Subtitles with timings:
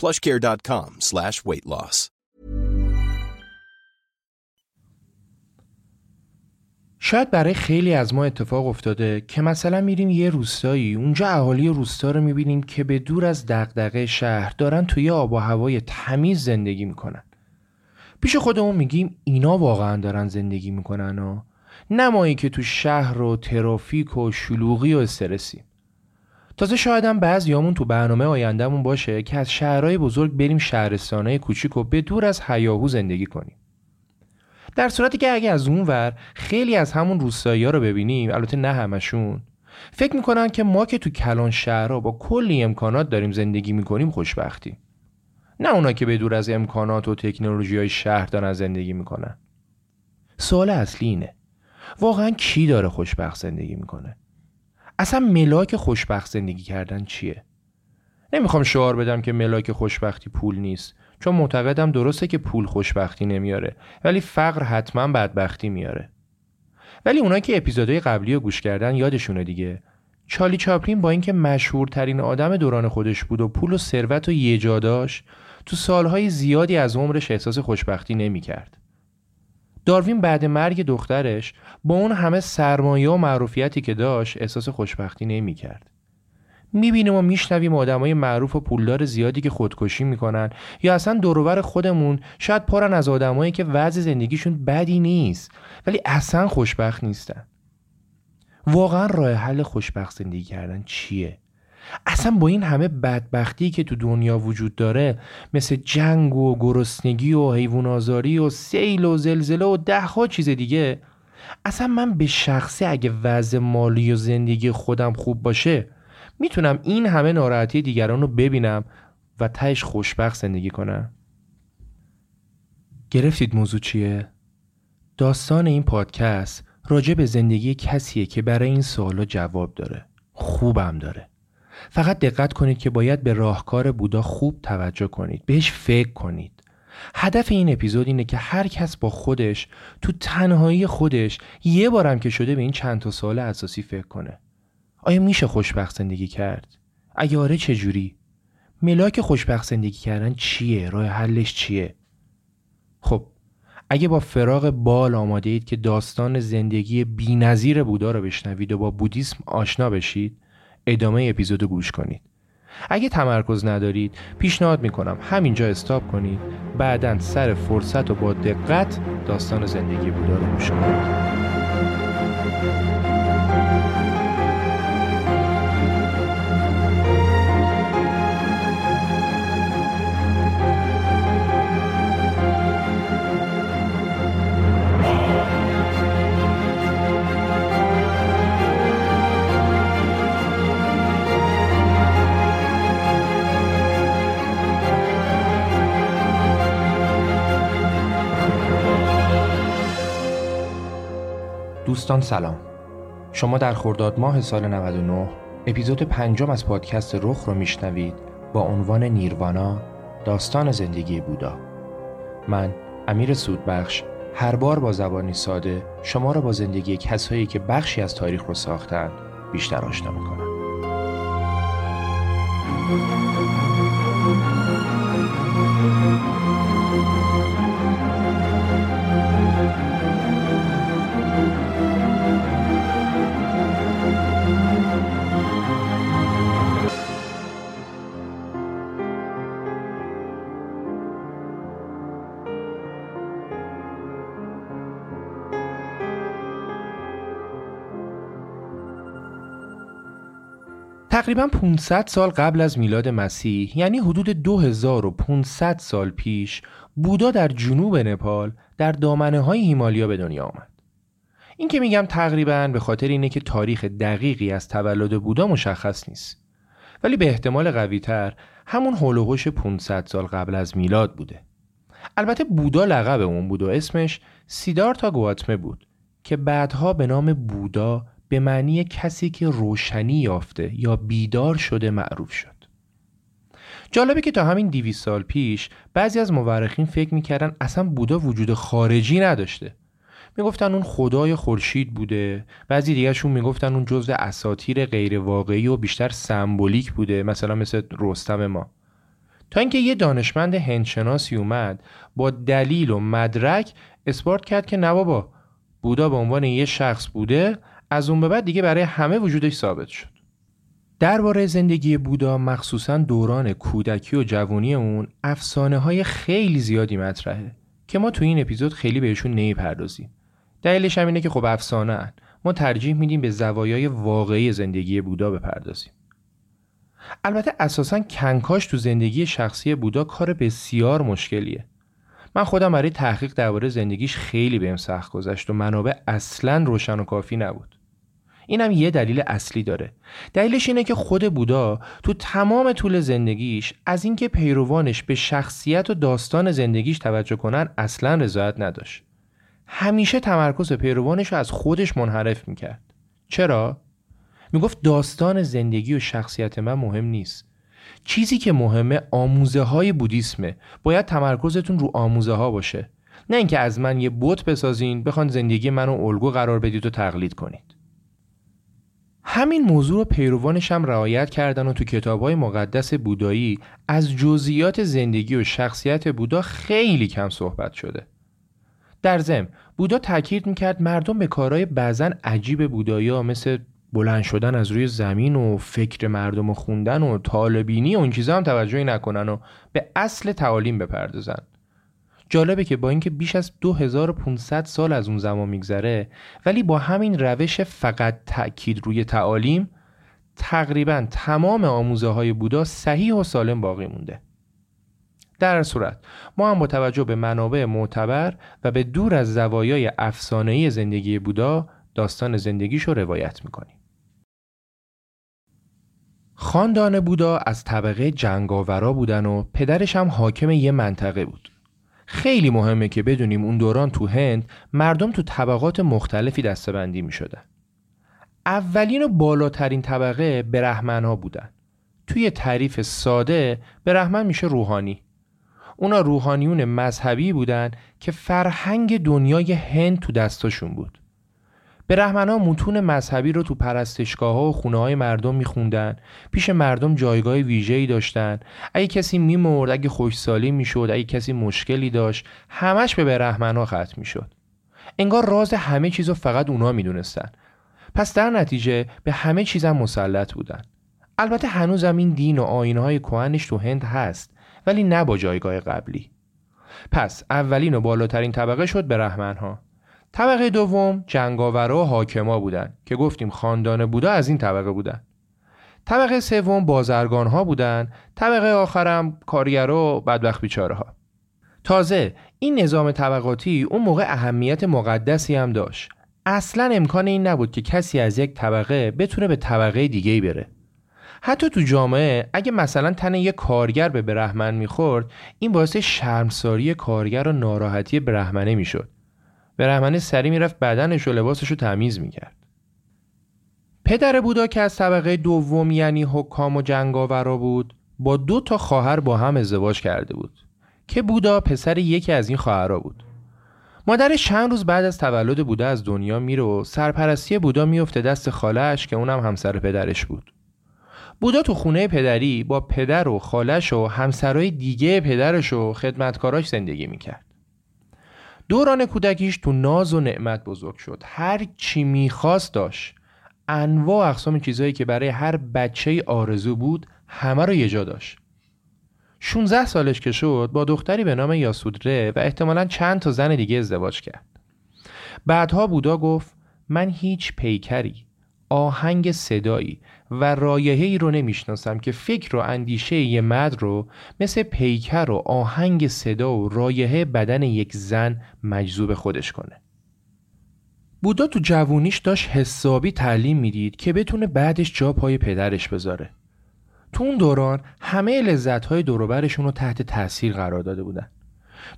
[0.00, 2.10] plushcare.com slash weight loss.
[7.02, 12.10] شاید برای خیلی از ما اتفاق افتاده که مثلا میریم یه روستایی اونجا اهالی روستا
[12.10, 16.84] رو می‌بینیم که به دور از دغدغه شهر دارن توی آب و هوای تمیز زندگی
[16.84, 17.22] می‌کنن.
[18.20, 21.40] پیش خودمون میگیم اینا واقعا دارن زندگی می‌کنن و
[21.90, 25.64] نمایی که تو شهر و ترافیک و شلوغی و استرسیم.
[26.60, 31.76] تازه شاید هم بعضیامون تو برنامه آیندهمون باشه که از شهرهای بزرگ بریم شهرستانهای کوچیک
[31.76, 33.56] و به دور از هیاهو زندگی کنیم.
[34.76, 38.56] در صورتی که اگه از اون ور خیلی از همون روستایی ها رو ببینیم البته
[38.56, 39.42] نه همشون
[39.92, 44.78] فکر می‌کنن که ما که تو کلان شهرها با کلی امکانات داریم زندگی می‌کنیم خوشبختی
[45.60, 49.38] نه اونا که به دور از امکانات و تکنولوژی های شهر دارن زندگی می‌کنن.
[50.38, 51.34] سوال اصلی اینه
[52.00, 54.16] واقعا کی داره خوشبخت زندگی می‌کنه؟
[55.00, 57.44] اصلا ملاک خوشبخت زندگی کردن چیه؟
[58.32, 63.76] نمی‌خوام شعار بدم که ملاک خوشبختی پول نیست چون معتقدم درسته که پول خوشبختی نمیاره
[64.04, 66.08] ولی فقر حتما بدبختی میاره.
[67.06, 69.82] ولی اونایی که اپیزودهای قبلی رو گوش کردن یادشونه دیگه.
[70.26, 74.58] چالی چاپلین با اینکه مشهورترین آدم دوران خودش بود و پول و ثروت و یه
[74.58, 75.24] جا داشت
[75.66, 78.79] تو سالهای زیادی از عمرش احساس خوشبختی نمی‌کرد.
[79.84, 81.54] داروین بعد مرگ دخترش
[81.84, 85.90] با اون همه سرمایه و معروفیتی که داشت احساس خوشبختی نمی‌کرد.
[86.72, 90.50] می‌بینیم و میشنویم آدمای معروف و پولدار زیادی که خودکشی می‌کنن
[90.82, 95.50] یا اصلا دورور خودمون شاید پرن از آدمایی که وضع زندگیشون بدی نیست
[95.86, 97.42] ولی اصلا خوشبخت نیستن
[98.66, 101.38] واقعا راه حل خوشبخت زندگی کردن چیه
[102.06, 105.18] اصلا با این همه بدبختی که تو دنیا وجود داره
[105.54, 111.02] مثل جنگ و گرسنگی و حیوان آزاری و سیل و زلزله و دهها چیز دیگه
[111.64, 115.88] اصلا من به شخصه اگه وضع مالی و زندگی خودم خوب باشه
[116.38, 118.84] می‌تونم این همه ناراحتی دیگران رو ببینم
[119.40, 121.10] و تهش خوشبخت زندگی کنم.
[123.10, 124.28] گرفتید موضوع چیه؟
[125.16, 130.06] داستان این پادکست راجع به زندگی کسیه که برای این سوالا جواب داره.
[130.32, 131.28] خوبم داره.
[131.90, 136.52] فقط دقت کنید که باید به راهکار بودا خوب توجه کنید بهش فکر کنید
[137.14, 139.68] هدف این اپیزود اینه که هر کس با خودش
[140.02, 144.38] تو تنهایی خودش یه بارم که شده به این چند تا سوال اساسی فکر کنه
[145.02, 146.66] آیا میشه خوشبخت زندگی کرد؟
[147.16, 148.16] اگه آره چجوری؟
[148.82, 151.94] ملاک خوشبخت زندگی کردن چیه؟ راه حلش چیه؟
[153.00, 153.26] خب
[153.90, 158.90] اگه با فراغ بال آماده اید که داستان زندگی بینظیر بودا رو بشنوید و با
[158.90, 160.39] بودیسم آشنا بشید
[160.86, 162.20] ادامه اپیزود گوش کنید.
[162.90, 166.38] اگه تمرکز ندارید پیشنهاد می‌کنم همینجا استاب کنید.
[166.78, 171.30] بعدا سر فرصت و با دقت داستان زندگی بودا رو گوش کنید.
[201.90, 202.56] دوستان سلام.
[203.32, 205.28] شما در خرداد ماه سال 99
[205.66, 208.14] اپیزود پنجم از پادکست رخ رو میشنوید
[208.52, 209.78] با عنوان نیروانا
[210.24, 211.58] داستان زندگی بودا.
[212.48, 212.74] من
[213.08, 214.04] امیر سودبخش
[214.34, 218.54] هر بار با زبانی ساده شما را با زندگی کسایی که بخشی از تاریخ رو
[218.54, 219.10] ساختن
[219.52, 220.50] بیشتر آشنا می‌کنم.
[251.20, 256.62] تقریبا 500 سال قبل از میلاد مسیح یعنی حدود 2500 سال پیش
[256.96, 260.68] بودا در جنوب نپال در دامنه های هیمالیا به دنیا آمد.
[261.56, 266.42] این که میگم تقریبا به خاطر اینه که تاریخ دقیقی از تولد بودا مشخص نیست.
[267.02, 268.34] ولی به احتمال قوی تر
[268.66, 271.42] همون هولوهوش 500 سال قبل از میلاد بوده.
[272.16, 275.86] البته بودا لقب اون بود و اسمش سیدارتا گواتمه بود
[276.24, 282.32] که بعدها به نام بودا به معنی کسی که روشنی یافته یا بیدار شده معروف
[282.32, 282.64] شد.
[283.92, 288.54] جالبه که تا همین 200 سال پیش بعضی از مورخین فکر می‌کردن اصلا بودا وجود
[288.54, 289.74] خارجی نداشته.
[290.36, 296.08] می‌گفتن اون خدای خورشید بوده بعضی دیگرشون می‌گفتن اون جزء اساتیر غیر واقعی و بیشتر
[296.08, 298.70] سمبولیک بوده مثلا مثل رستم ما
[299.50, 301.82] تا اینکه یه دانشمند هندشناسی اومد
[302.16, 303.72] با دلیل و مدرک
[304.06, 305.28] اثبات کرد که نه بابا
[305.82, 307.58] بودا به عنوان یه شخص بوده
[307.90, 310.08] از اون به بعد دیگه برای همه وجودش ثابت شد.
[311.00, 317.56] درباره زندگی بودا مخصوصا دوران کودکی و جوانی اون افسانه های خیلی زیادی مطرحه
[317.86, 320.10] که ما تو این اپیزود خیلی بهشون نمی‌پردازیم.
[320.62, 322.12] دلیلش هم اینه که خب افسانه هن.
[322.44, 325.92] ما ترجیح میدیم به زوایای واقعی زندگی بودا بپردازیم.
[327.24, 331.64] البته اساسا کنکاش تو زندگی شخصی بودا کار بسیار مشکلیه.
[332.34, 337.04] من خودم برای تحقیق درباره زندگیش خیلی بهم سخت گذشت و منابع اصلا روشن و
[337.04, 337.79] کافی نبود.
[338.50, 339.92] اینم یه دلیل اصلی داره.
[340.34, 345.94] دلیلش اینه که خود بودا تو تمام طول زندگیش از اینکه پیروانش به شخصیت و
[345.94, 349.02] داستان زندگیش توجه کنن اصلا رضایت نداشت.
[349.66, 352.80] همیشه تمرکز پیروانش رو از خودش منحرف می‌کرد.
[353.28, 353.80] چرا؟
[354.52, 357.44] می‌گفت داستان زندگی و شخصیت من مهم نیست.
[358.04, 360.56] چیزی که مهمه آموزه های بودیسمه.
[360.82, 362.90] باید تمرکزتون رو آموزه ها باشه.
[363.30, 367.34] نه اینکه از من یه بوت بسازین بخوان زندگی منو الگو قرار بدید و تقلید
[367.34, 367.69] کنید.
[369.32, 374.82] همین موضوع رو پیروانش هم رعایت کردن و تو کتاب های مقدس بودایی از جزئیات
[374.82, 378.06] زندگی و شخصیت بودا خیلی کم صحبت شده.
[379.02, 383.58] در ضمن بودا تاکید می‌کرد مردم به کارهای بعضا عجیب بودایی ها مثل
[383.92, 388.36] بلند شدن از روی زمین و فکر مردم و خوندن و طالبینی و این چیزا
[388.36, 389.36] هم توجهی نکنن و
[389.72, 391.42] به اصل تعالیم بپردازن.
[392.30, 396.08] جالبه که با اینکه بیش از 2500 سال از اون زمان میگذره
[396.46, 399.70] ولی با همین روش فقط تأکید روی تعالیم
[400.36, 404.20] تقریبا تمام آموزه های بودا صحیح و سالم باقی مونده.
[405.38, 406.04] در صورت
[406.38, 408.34] ما هم با توجه به منابع معتبر
[408.64, 413.76] و به دور از زوایای افسانه‌ای زندگی بودا داستان زندگیش رو روایت می‌کنیم.
[416.34, 421.50] خاندان بودا از طبقه جنگاورا بودن و پدرش هم حاکم یه منطقه بود.
[422.12, 427.42] خیلی مهمه که بدونیم اون دوران تو هند مردم تو طبقات مختلفی دستبندی می شدن.
[428.46, 431.50] اولین و بالاترین طبقه برهمن ها بودن.
[432.06, 435.02] توی تعریف ساده برهمن میشه روحانی.
[435.76, 437.70] اونا روحانیون مذهبی بودن
[438.00, 440.99] که فرهنگ دنیای هند تو دستاشون بود.
[441.90, 445.96] به رحمنا متون مذهبی رو تو پرستشگاه ها و خونه های مردم میخوندن.
[446.30, 448.40] پیش مردم جایگاه ویژه‌ای داشتن.
[448.74, 454.34] اگه کسی میمرد اگه خوشسالی می‌شد اگه کسی مشکلی داشت همش به برهمنا ختم می‌شد.
[454.98, 457.28] انگار راز همه چیز رو فقط اونا می‌دونستن.
[457.94, 460.62] پس در نتیجه به همه چیزم مسلط بودن.
[461.18, 465.60] البته هنوزم این دین و آینه های کوهنش تو هند هست ولی نه با جایگاه
[465.60, 466.10] قبلی.
[466.92, 469.69] پس اولین و بالاترین طبقه شد به ها
[470.12, 475.00] طبقه دوم جنگاورا و حاکما بودند که گفتیم خاندان بودا از این طبقه بودن
[475.84, 480.86] طبقه سوم بازرگان ها بودن طبقه آخرم کارگرا و بدبخت بیچاره ها
[481.64, 485.90] تازه این نظام طبقاتی اون موقع اهمیت مقدسی هم داشت.
[486.26, 490.46] اصلا امکان این نبود که کسی از یک طبقه بتونه به طبقه دیگه بره.
[491.22, 497.28] حتی تو جامعه اگه مثلا تن یک کارگر به برهمن می‌خورد این باعث شرمساری کارگر
[497.28, 498.88] و ناراحتی برهمنه می‌شد.
[499.56, 502.36] به رحمنه سری می‌رفت بدنش و لباسش رو تمیز می‌کرد.
[503.84, 509.00] پدر بودا که از طبقه دوم یعنی حکام و جنگاورا بود با دو تا خواهر
[509.00, 510.32] با هم ازدواج کرده بود
[510.88, 513.02] که بودا پسر یکی از این خواهرها بود.
[513.86, 518.30] مادرش چند روز بعد از تولد بودا از دنیا میره و سرپرستی بودا میفته دست
[518.30, 520.32] خالش که اونم همسر پدرش بود.
[521.20, 526.86] بودا تو خونه پدری با پدر و خالش و همسرای دیگه پدرش و خدمتکاراش زندگی
[526.86, 527.24] می‌کرد.
[528.50, 531.02] دوران کودکیش تو ناز و نعمت بزرگ شد.
[531.06, 532.94] هر چی می‌خواست داشت.
[533.48, 538.18] انواع اقسام چیزهایی که برای هر بچه آرزو بود همه رو یه جا داشت.
[539.20, 543.58] 16 سالش که شد با دختری به نام یاسودره و احتمالا چند تا زن دیگه
[543.58, 544.24] ازدواج کرد.
[545.26, 546.34] بعدها بودا گفت
[546.68, 547.94] من هیچ پیکری
[548.48, 549.80] آهنگ صدایی
[550.10, 553.88] و رایحه رو نمی‌شناسم که فکر و اندیشه یه مرد رو
[554.20, 559.60] مثل پیکر و آهنگ صدا و رایحه بدن یک زن مجذوب خودش کنه.
[561.02, 566.10] بودا تو جوونیش داشت حسابی تعلیم می‌دید که بتونه بعدش جا پای پدرش بذاره.
[566.92, 571.10] تو اون دوران همه لذت های دوروبرشون رو تحت تاثیر قرار داده بودن.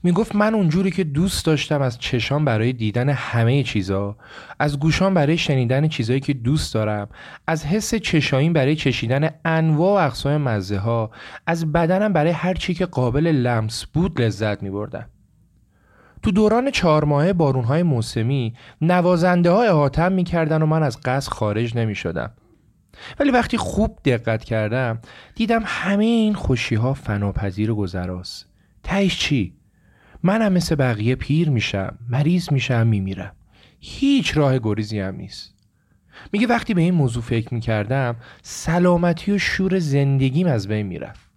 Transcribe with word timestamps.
می‌گفت 0.02 0.36
من 0.36 0.54
اونجوری 0.54 0.90
که 0.90 1.04
دوست 1.04 1.46
داشتم 1.46 1.82
از 1.82 1.98
چشام 1.98 2.44
برای 2.44 2.72
دیدن 2.72 3.08
همه 3.08 3.62
چیزا 3.62 4.16
از 4.58 4.78
گوشام 4.78 5.14
برای 5.14 5.38
شنیدن 5.38 5.88
چیزایی 5.88 6.20
که 6.20 6.32
دوست 6.32 6.74
دارم 6.74 7.08
از 7.46 7.66
حس 7.66 7.94
چشاییم 7.94 8.52
برای 8.52 8.76
چشیدن 8.76 9.30
انواع 9.44 10.02
و 10.02 10.06
اقسام 10.06 10.36
مزه 10.36 10.78
ها 10.78 11.10
از 11.46 11.72
بدنم 11.72 12.12
برای 12.12 12.30
هر 12.30 12.54
چی 12.54 12.74
که 12.74 12.86
قابل 12.86 13.26
لمس 13.26 13.84
بود 13.84 14.20
لذت 14.20 14.62
میبردم. 14.62 15.08
تو 16.22 16.30
دوران 16.30 16.70
چهار 16.70 17.04
ماهه 17.04 17.32
بارون 17.32 17.64
های 17.64 17.82
موسمی 17.82 18.54
نوازنده 18.80 19.50
ها 19.50 19.62
احاتم 19.62 20.12
می‌کردن 20.12 20.62
و 20.62 20.66
من 20.66 20.82
از 20.82 21.00
قصد 21.04 21.32
خارج 21.32 21.76
نمی‌شدم. 21.76 22.30
ولی 23.20 23.30
وقتی 23.30 23.56
خوب 23.56 23.98
دقت 24.04 24.44
کردم 24.44 24.98
دیدم 25.34 25.62
همه 25.64 26.04
این 26.04 26.34
خوشی 26.34 26.74
ها 26.74 26.94
فناپذیر 26.94 27.70
و 27.70 27.76
گذراست. 27.76 28.46
تهش 28.82 29.18
چی؟ 29.18 29.54
منم 30.22 30.52
مثل 30.52 30.74
بقیه 30.74 31.14
پیر 31.14 31.50
میشم 31.50 31.98
مریض 32.08 32.52
میشم 32.52 32.86
میمیرم. 32.86 33.32
هیچ 33.80 34.36
راه 34.36 34.58
گریزی 34.58 34.98
هم 34.98 35.14
نیست. 35.14 35.54
میگه 36.32 36.46
وقتی 36.46 36.74
به 36.74 36.80
این 36.80 36.94
موضوع 36.94 37.22
فکر 37.22 37.54
می‌کردم 37.54 38.16
سلامتی 38.42 39.32
و 39.32 39.38
شور 39.38 39.78
زندگیم 39.78 40.46
از 40.46 40.68
بین 40.68 40.86
می‌رفت. 40.86 41.30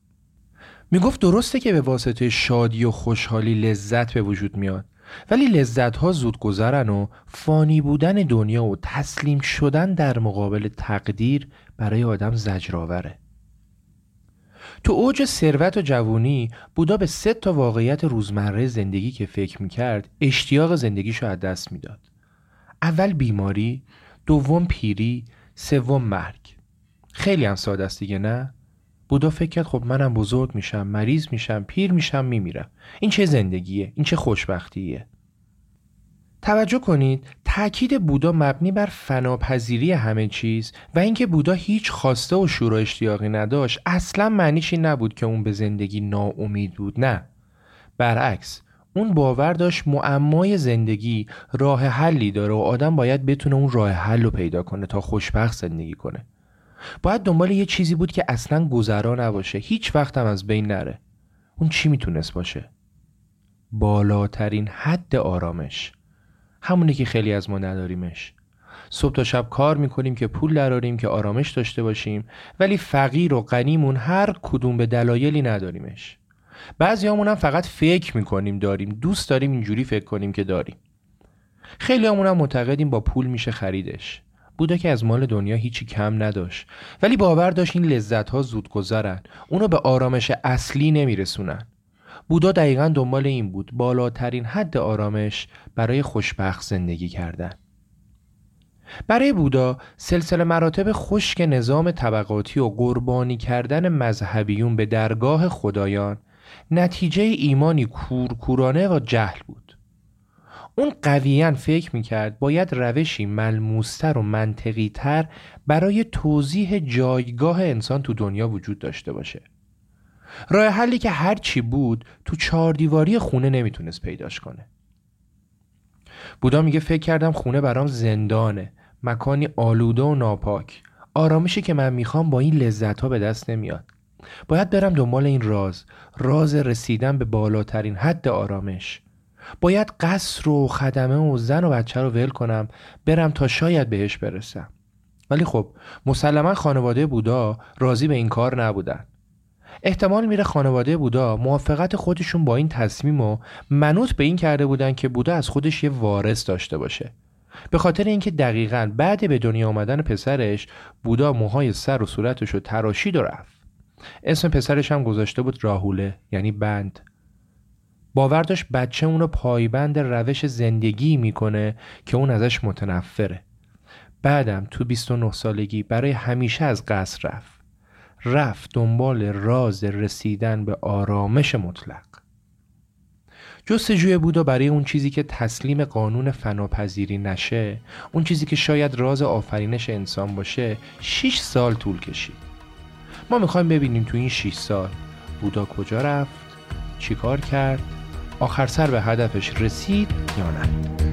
می‌گفت 0.92 1.22
درسته 1.22 1.60
که 1.60 1.74
به 1.74 1.82
واسطه 1.82 2.30
شادی 2.30 2.86
و 2.86 2.92
خوشحالی 2.92 3.56
لذت 3.62 4.14
به 4.14 4.22
وجود 4.22 4.58
میاد 4.58 4.86
ولی 5.32 5.46
لذت 5.48 5.98
ها 5.98 6.12
زود 6.12 6.40
گذرن 6.40 6.90
و 6.90 7.08
فانی 7.28 7.82
بودن 7.82 8.14
دنیا 8.14 8.64
و 8.64 8.76
تسلیم 8.82 9.40
شدن 9.40 9.94
در 9.94 10.20
مقابل 10.20 10.68
تقدیر 10.78 11.48
برای 11.78 12.04
آدم 12.04 12.36
زجرآوره. 12.36 13.18
تو 14.86 14.94
اوج 14.94 15.26
ثروت 15.26 15.78
و 15.78 15.82
جوونی 15.82 16.50
بودا 16.76 16.98
به 16.98 17.06
سه 17.06 17.34
تا 17.34 17.54
واقعیت 17.54 18.04
روزمره 18.04 18.68
زندگی 18.68 19.12
که 19.12 19.26
فکر 19.26 19.62
می‌کرد 19.62 20.10
اشتیاق 20.22 20.76
زندگیشو 20.76 21.26
از 21.26 21.40
دست 21.40 21.72
می‌داد. 21.72 22.00
اول 22.82 23.14
بیماری 23.14 23.84
دوم 24.26 24.66
پیری 24.66 25.26
سوم 25.56 26.04
مرگ. 26.04 26.56
خیلی 27.14 27.46
هم 27.46 27.56
ساده 27.56 27.84
است 27.84 28.00
دیگه 28.00 28.18
نه؟ 28.18 28.54
بودا 29.10 29.30
فکر 29.30 29.50
کرد 29.50 29.66
خب 29.66 29.84
منم 29.86 30.14
بزرگ 30.14 30.56
میشم 30.56 30.88
مریض 30.88 31.28
میشم 31.32 31.64
پیر 31.64 31.92
میشم 31.92 32.26
میمیرم. 32.26 32.70
این 33.00 33.12
چه 33.12 33.26
زندگیه؟ 33.26 33.94
این 33.96 34.04
چه 34.04 34.16
خوشبختیه؟ 34.16 35.08
توجه 36.46 36.80
کنید 36.80 37.28
تاکید 37.46 38.06
بودا 38.06 38.32
مبنی 38.32 38.72
بر 38.72 38.86
فناپذیری 38.86 39.92
همه 39.92 40.28
چیز 40.28 40.72
و 40.96 41.00
اینکه 41.00 41.28
بودا 41.28 41.54
هیچ 41.54 41.92
خواسته 41.92 42.36
و 42.36 42.48
شور 42.48 42.74
و 42.74 42.76
اشتیاقی 42.76 43.30
نداشت 43.30 43.80
اصلا 43.86 44.30
معنیش 44.30 44.74
این 44.74 44.86
نبود 44.86 45.14
که 45.14 45.26
اون 45.26 45.44
به 45.44 45.52
زندگی 45.52 46.02
ناامید 46.02 46.74
بود 46.74 47.00
نه. 47.00 47.26
برعکس 47.98 48.62
اون 48.96 49.14
باور 49.14 49.54
داشت 49.54 49.88
معمای 49.88 50.58
زندگی 50.58 51.28
راه 51.54 51.86
حلی 51.86 52.32
داره 52.32 52.54
و 52.54 52.58
آدم 52.58 52.96
باید 52.96 53.26
بتونه 53.26 53.56
اون 53.56 53.72
راه 53.72 53.92
حل 53.92 54.24
رو 54.24 54.32
پیدا 54.32 54.64
کنه 54.64 54.86
تا 54.86 55.02
خوشبخت 55.02 55.58
زندگی 55.58 55.94
کنه. 55.94 56.26
باید 57.04 57.22
دنبال 57.22 57.52
یه 57.52 57.66
چیزی 57.66 57.96
بود 57.96 58.12
که 58.12 58.26
اصلا 58.28 58.68
گذرا 58.68 59.16
نباشه 59.16 59.58
هیچ 59.58 59.96
وقت 59.96 60.18
هم 60.18 60.26
از 60.26 60.48
بین 60.48 60.66
نره. 60.66 61.00
اون 61.56 61.70
چی 61.70 61.90
می‌تونست 61.90 62.34
باشه؟ 62.34 62.70
بالاترین 63.72 64.68
حد 64.68 65.16
آرامش. 65.16 65.92
همونی 66.66 66.94
که 66.94 67.06
خیلی 67.06 67.34
از 67.34 67.50
ما 67.50 67.58
نداریمش. 67.58 68.34
صبح 68.90 69.14
تا 69.14 69.24
شب 69.24 69.50
کار 69.50 69.78
می‌کنیم 69.78 70.16
که 70.16 70.28
پول 70.28 70.54
دراریم 70.54 70.98
که 70.98 71.08
آرامش 71.08 71.52
داشته 71.52 71.84
باشیم 71.84 72.28
ولی 72.60 72.78
فقیر 72.78 73.34
و 73.34 73.42
غنیمون 73.42 73.96
هر 73.96 74.34
کدوم 74.42 74.78
به 74.78 74.86
دلایلی 74.86 75.42
نداریمش. 75.42 76.18
بعضی 76.78 77.08
هم 77.08 77.36
فقط 77.36 77.66
فکر 77.66 78.18
می‌کنیم 78.18 78.60
داریم 78.60 78.90
دوست 78.90 79.30
داریم 79.30 79.52
اینجوری 79.52 79.84
فکر 79.84 80.06
کنیم 80.06 80.32
که 80.32 80.44
داریم. 80.44 80.76
خیلی 81.80 82.08
هم 82.08 82.38
معتقدیم 82.38 82.90
با 82.90 83.00
پول 83.00 83.26
میشه 83.26 83.52
خریدش. 83.52 84.22
بودا 84.58 84.78
که 84.78 84.90
از 84.90 85.04
مال 85.04 85.26
دنیا 85.26 85.56
هیچی 85.56 85.86
کم 85.86 86.24
نداشت. 86.24 86.68
ولی 87.02 87.18
باور 87.18 87.52
داشت 87.52 87.76
این 87.76 87.86
لذت 87.86 88.30
ها 88.30 88.42
زود 88.42 88.70
گذرن 88.70 89.20
اونو 89.48 89.68
به 89.68 89.78
آرامش 89.78 90.32
اصلی 90.44 90.92
نمیرسونن. 90.92 91.68
بودا 92.28 92.52
دقیقا 92.52 92.92
دنبال 92.96 93.28
این 93.28 93.52
بود 93.52 93.70
بالاترین 93.74 94.46
حد 94.46 94.78
آرامش 94.78 95.48
برای 95.76 96.02
خوشبخت 96.02 96.64
زندگی 96.64 97.10
کردن. 97.10 97.52
برای 99.08 99.34
بودا 99.34 99.78
سلسله 99.98 100.44
مراتب 100.44 100.92
خشک 100.92 101.42
نظام 101.42 101.92
طبقاتی 101.92 102.60
و 102.60 102.70
قربانی 102.70 103.38
کردن 103.38 103.90
مذهبیون 103.90 104.76
به 104.76 104.86
درگاه 104.86 105.50
خدایان 105.50 106.18
نتیجه 106.72 107.24
ایمانی 107.24 107.86
کورکورانه 107.86 108.88
و 108.88 109.00
جهل 109.00 109.40
بود. 109.48 109.78
اون 110.78 110.94
قویا 111.02 111.54
فکر 111.54 111.96
می‌کرد 111.96 112.40
باید 112.40 112.74
روشی 112.74 113.26
ملموستر 113.26 114.18
و 114.18 114.22
منطقی 114.22 114.92
تر 114.94 115.28
برای 115.68 116.04
توضیح 116.04 116.80
جایگاه 116.80 117.62
انسان 117.62 118.02
تو 118.02 118.14
دنیا 118.14 118.50
وجود 118.50 118.80
داشته 118.80 119.14
باشه. 119.14 119.42
راه 120.50 120.68
حلی 120.68 120.98
که 120.98 121.10
هر 121.10 121.36
چی 121.36 121.62
بود 121.62 122.06
تو 122.26 122.36
چهار 122.36 122.74
دیواری 122.74 123.20
خونه 123.20 123.50
نمی‌تونست 123.50 124.02
پیداش 124.02 124.40
کنه. 124.40 124.66
بودا 126.42 126.62
میگه 126.62 126.80
فکر 126.80 127.02
کردم 127.02 127.32
خونه 127.32 127.62
برام 127.62 127.88
زندانه. 127.88 128.72
مکانی 129.04 129.50
آلوده 129.56 130.02
و 130.02 130.16
ناپاک. 130.16 130.84
آرامشی 131.14 131.62
که 131.62 131.74
من 131.74 131.94
می‌خوام 131.94 132.30
با 132.30 132.40
این 132.40 132.56
لذت 132.56 133.02
ها 133.02 133.10
به 133.10 133.20
دست 133.20 133.50
نمیاد. 133.50 133.84
باید 134.48 134.70
برم 134.70 134.94
دنبال 134.94 135.26
این 135.26 135.42
راز. 135.42 135.86
راز 136.18 136.56
رسیدن 136.56 137.18
به 137.18 137.26
بالاترین 137.26 137.96
حد 137.96 138.28
آرامش. 138.28 139.02
باید 139.62 139.94
قصر 140.00 140.50
و 140.50 140.68
خدمه 140.68 141.16
و 141.16 141.38
زن 141.38 141.64
و 141.64 141.70
بچه 141.70 142.02
رو 142.02 142.10
ول 142.10 142.30
کنم 142.30 142.68
برم 143.06 143.32
تا 143.32 143.48
شاید 143.48 143.90
بهش 143.90 144.18
برسم. 144.18 144.68
ولی 145.30 145.46
خب 145.46 145.76
مسلما 146.06 146.54
خانواده 146.54 147.06
بودا 147.06 147.58
راضی 147.78 148.08
به 148.08 148.16
این 148.16 148.30
کار 148.30 148.64
نبودن. 148.64 149.06
احتمال 149.84 150.26
میره 150.26 150.44
خانواده 150.44 150.98
بودا 150.98 151.38
موافقت 151.38 151.96
خودشون 151.96 152.46
با 152.46 152.56
این 152.56 152.70
تصمیم 152.70 153.22
و 153.22 153.38
منوط 153.70 154.14
به 154.14 154.24
این 154.24 154.36
کرده 154.36 154.66
بودن 154.66 154.94
که 154.94 155.08
بودا 155.08 155.36
از 155.36 155.50
خودش 155.50 155.84
یه 155.84 155.90
وارث 155.90 156.50
داشته 156.50 156.78
باشه. 156.78 157.12
به 157.70 157.78
خاطر 157.78 158.04
اینکه 158.04 158.32
دقیقا 158.32 158.92
بعد 158.96 159.30
به 159.30 159.40
دنیا 159.40 159.70
آمدن 159.70 160.02
پسرش 160.02 160.68
بودا 161.04 161.34
موهای 161.34 161.74
سر 161.74 162.04
و 162.04 162.06
صورتش 162.06 162.50
رو 162.50 162.60
تراشید 162.60 163.16
و 163.16 163.22
رفت. 163.22 163.56
اسم 164.24 164.50
پسرش 164.50 164.92
هم 164.92 165.04
گذاشته 165.04 165.42
بود 165.42 165.64
راهوله 165.64 166.20
یعنی 166.32 166.52
بند. 166.52 167.00
باور 168.14 168.42
داشت 168.42 168.66
بچه 168.74 169.06
اونو 169.06 169.28
پایبند 169.28 170.00
روش 170.00 170.46
زندگی 170.46 171.18
می‌کنه 171.18 171.76
که 172.06 172.18
اون 172.18 172.30
ازش 172.30 172.64
متنفره. 172.64 173.44
بعدم 174.22 174.68
تو 174.72 174.86
29 174.86 175.32
سالگی 175.32 175.84
برای 175.84 176.12
همیشه 176.12 176.66
از 176.66 176.86
قصر 176.86 177.30
رفت. 177.30 177.55
رفت 178.26 178.72
دنبال 178.74 179.24
راز 179.24 179.84
رسیدن 179.84 180.66
به 180.66 180.78
آرامش 180.82 181.56
مطلق. 181.56 182.06
جستجوی 183.66 184.18
بودا 184.18 184.44
برای 184.44 184.68
اون 184.68 184.84
چیزی 184.84 185.10
که 185.10 185.24
تسلیم 185.24 185.86
قانون 185.86 186.32
فناپذیری 186.32 187.18
نشه 187.18 187.78
اون 188.12 188.24
چیزی 188.24 188.46
که 188.46 188.56
شاید 188.56 188.96
راز 188.96 189.22
آفرینش 189.22 189.90
انسان 189.90 190.36
باشه 190.36 190.78
6 191.00 191.38
سال 191.38 191.74
طول 191.74 192.00
کشید. 192.00 192.36
ما 193.30 193.40
می‌خوایم 193.40 193.68
ببینیم 193.68 194.04
تو 194.04 194.18
این 194.18 194.30
6 194.30 194.54
سال 194.54 194.90
بودا 195.42 195.66
کجا 195.66 196.02
رفت 196.02 196.32
چیکار 197.00 197.42
کرد 197.42 197.82
آخر 198.40 198.68
سر 198.68 198.92
به 198.92 199.02
هدفش 199.02 199.62
رسید 199.62 200.12
یا 200.38 200.52
نه. 200.52 201.05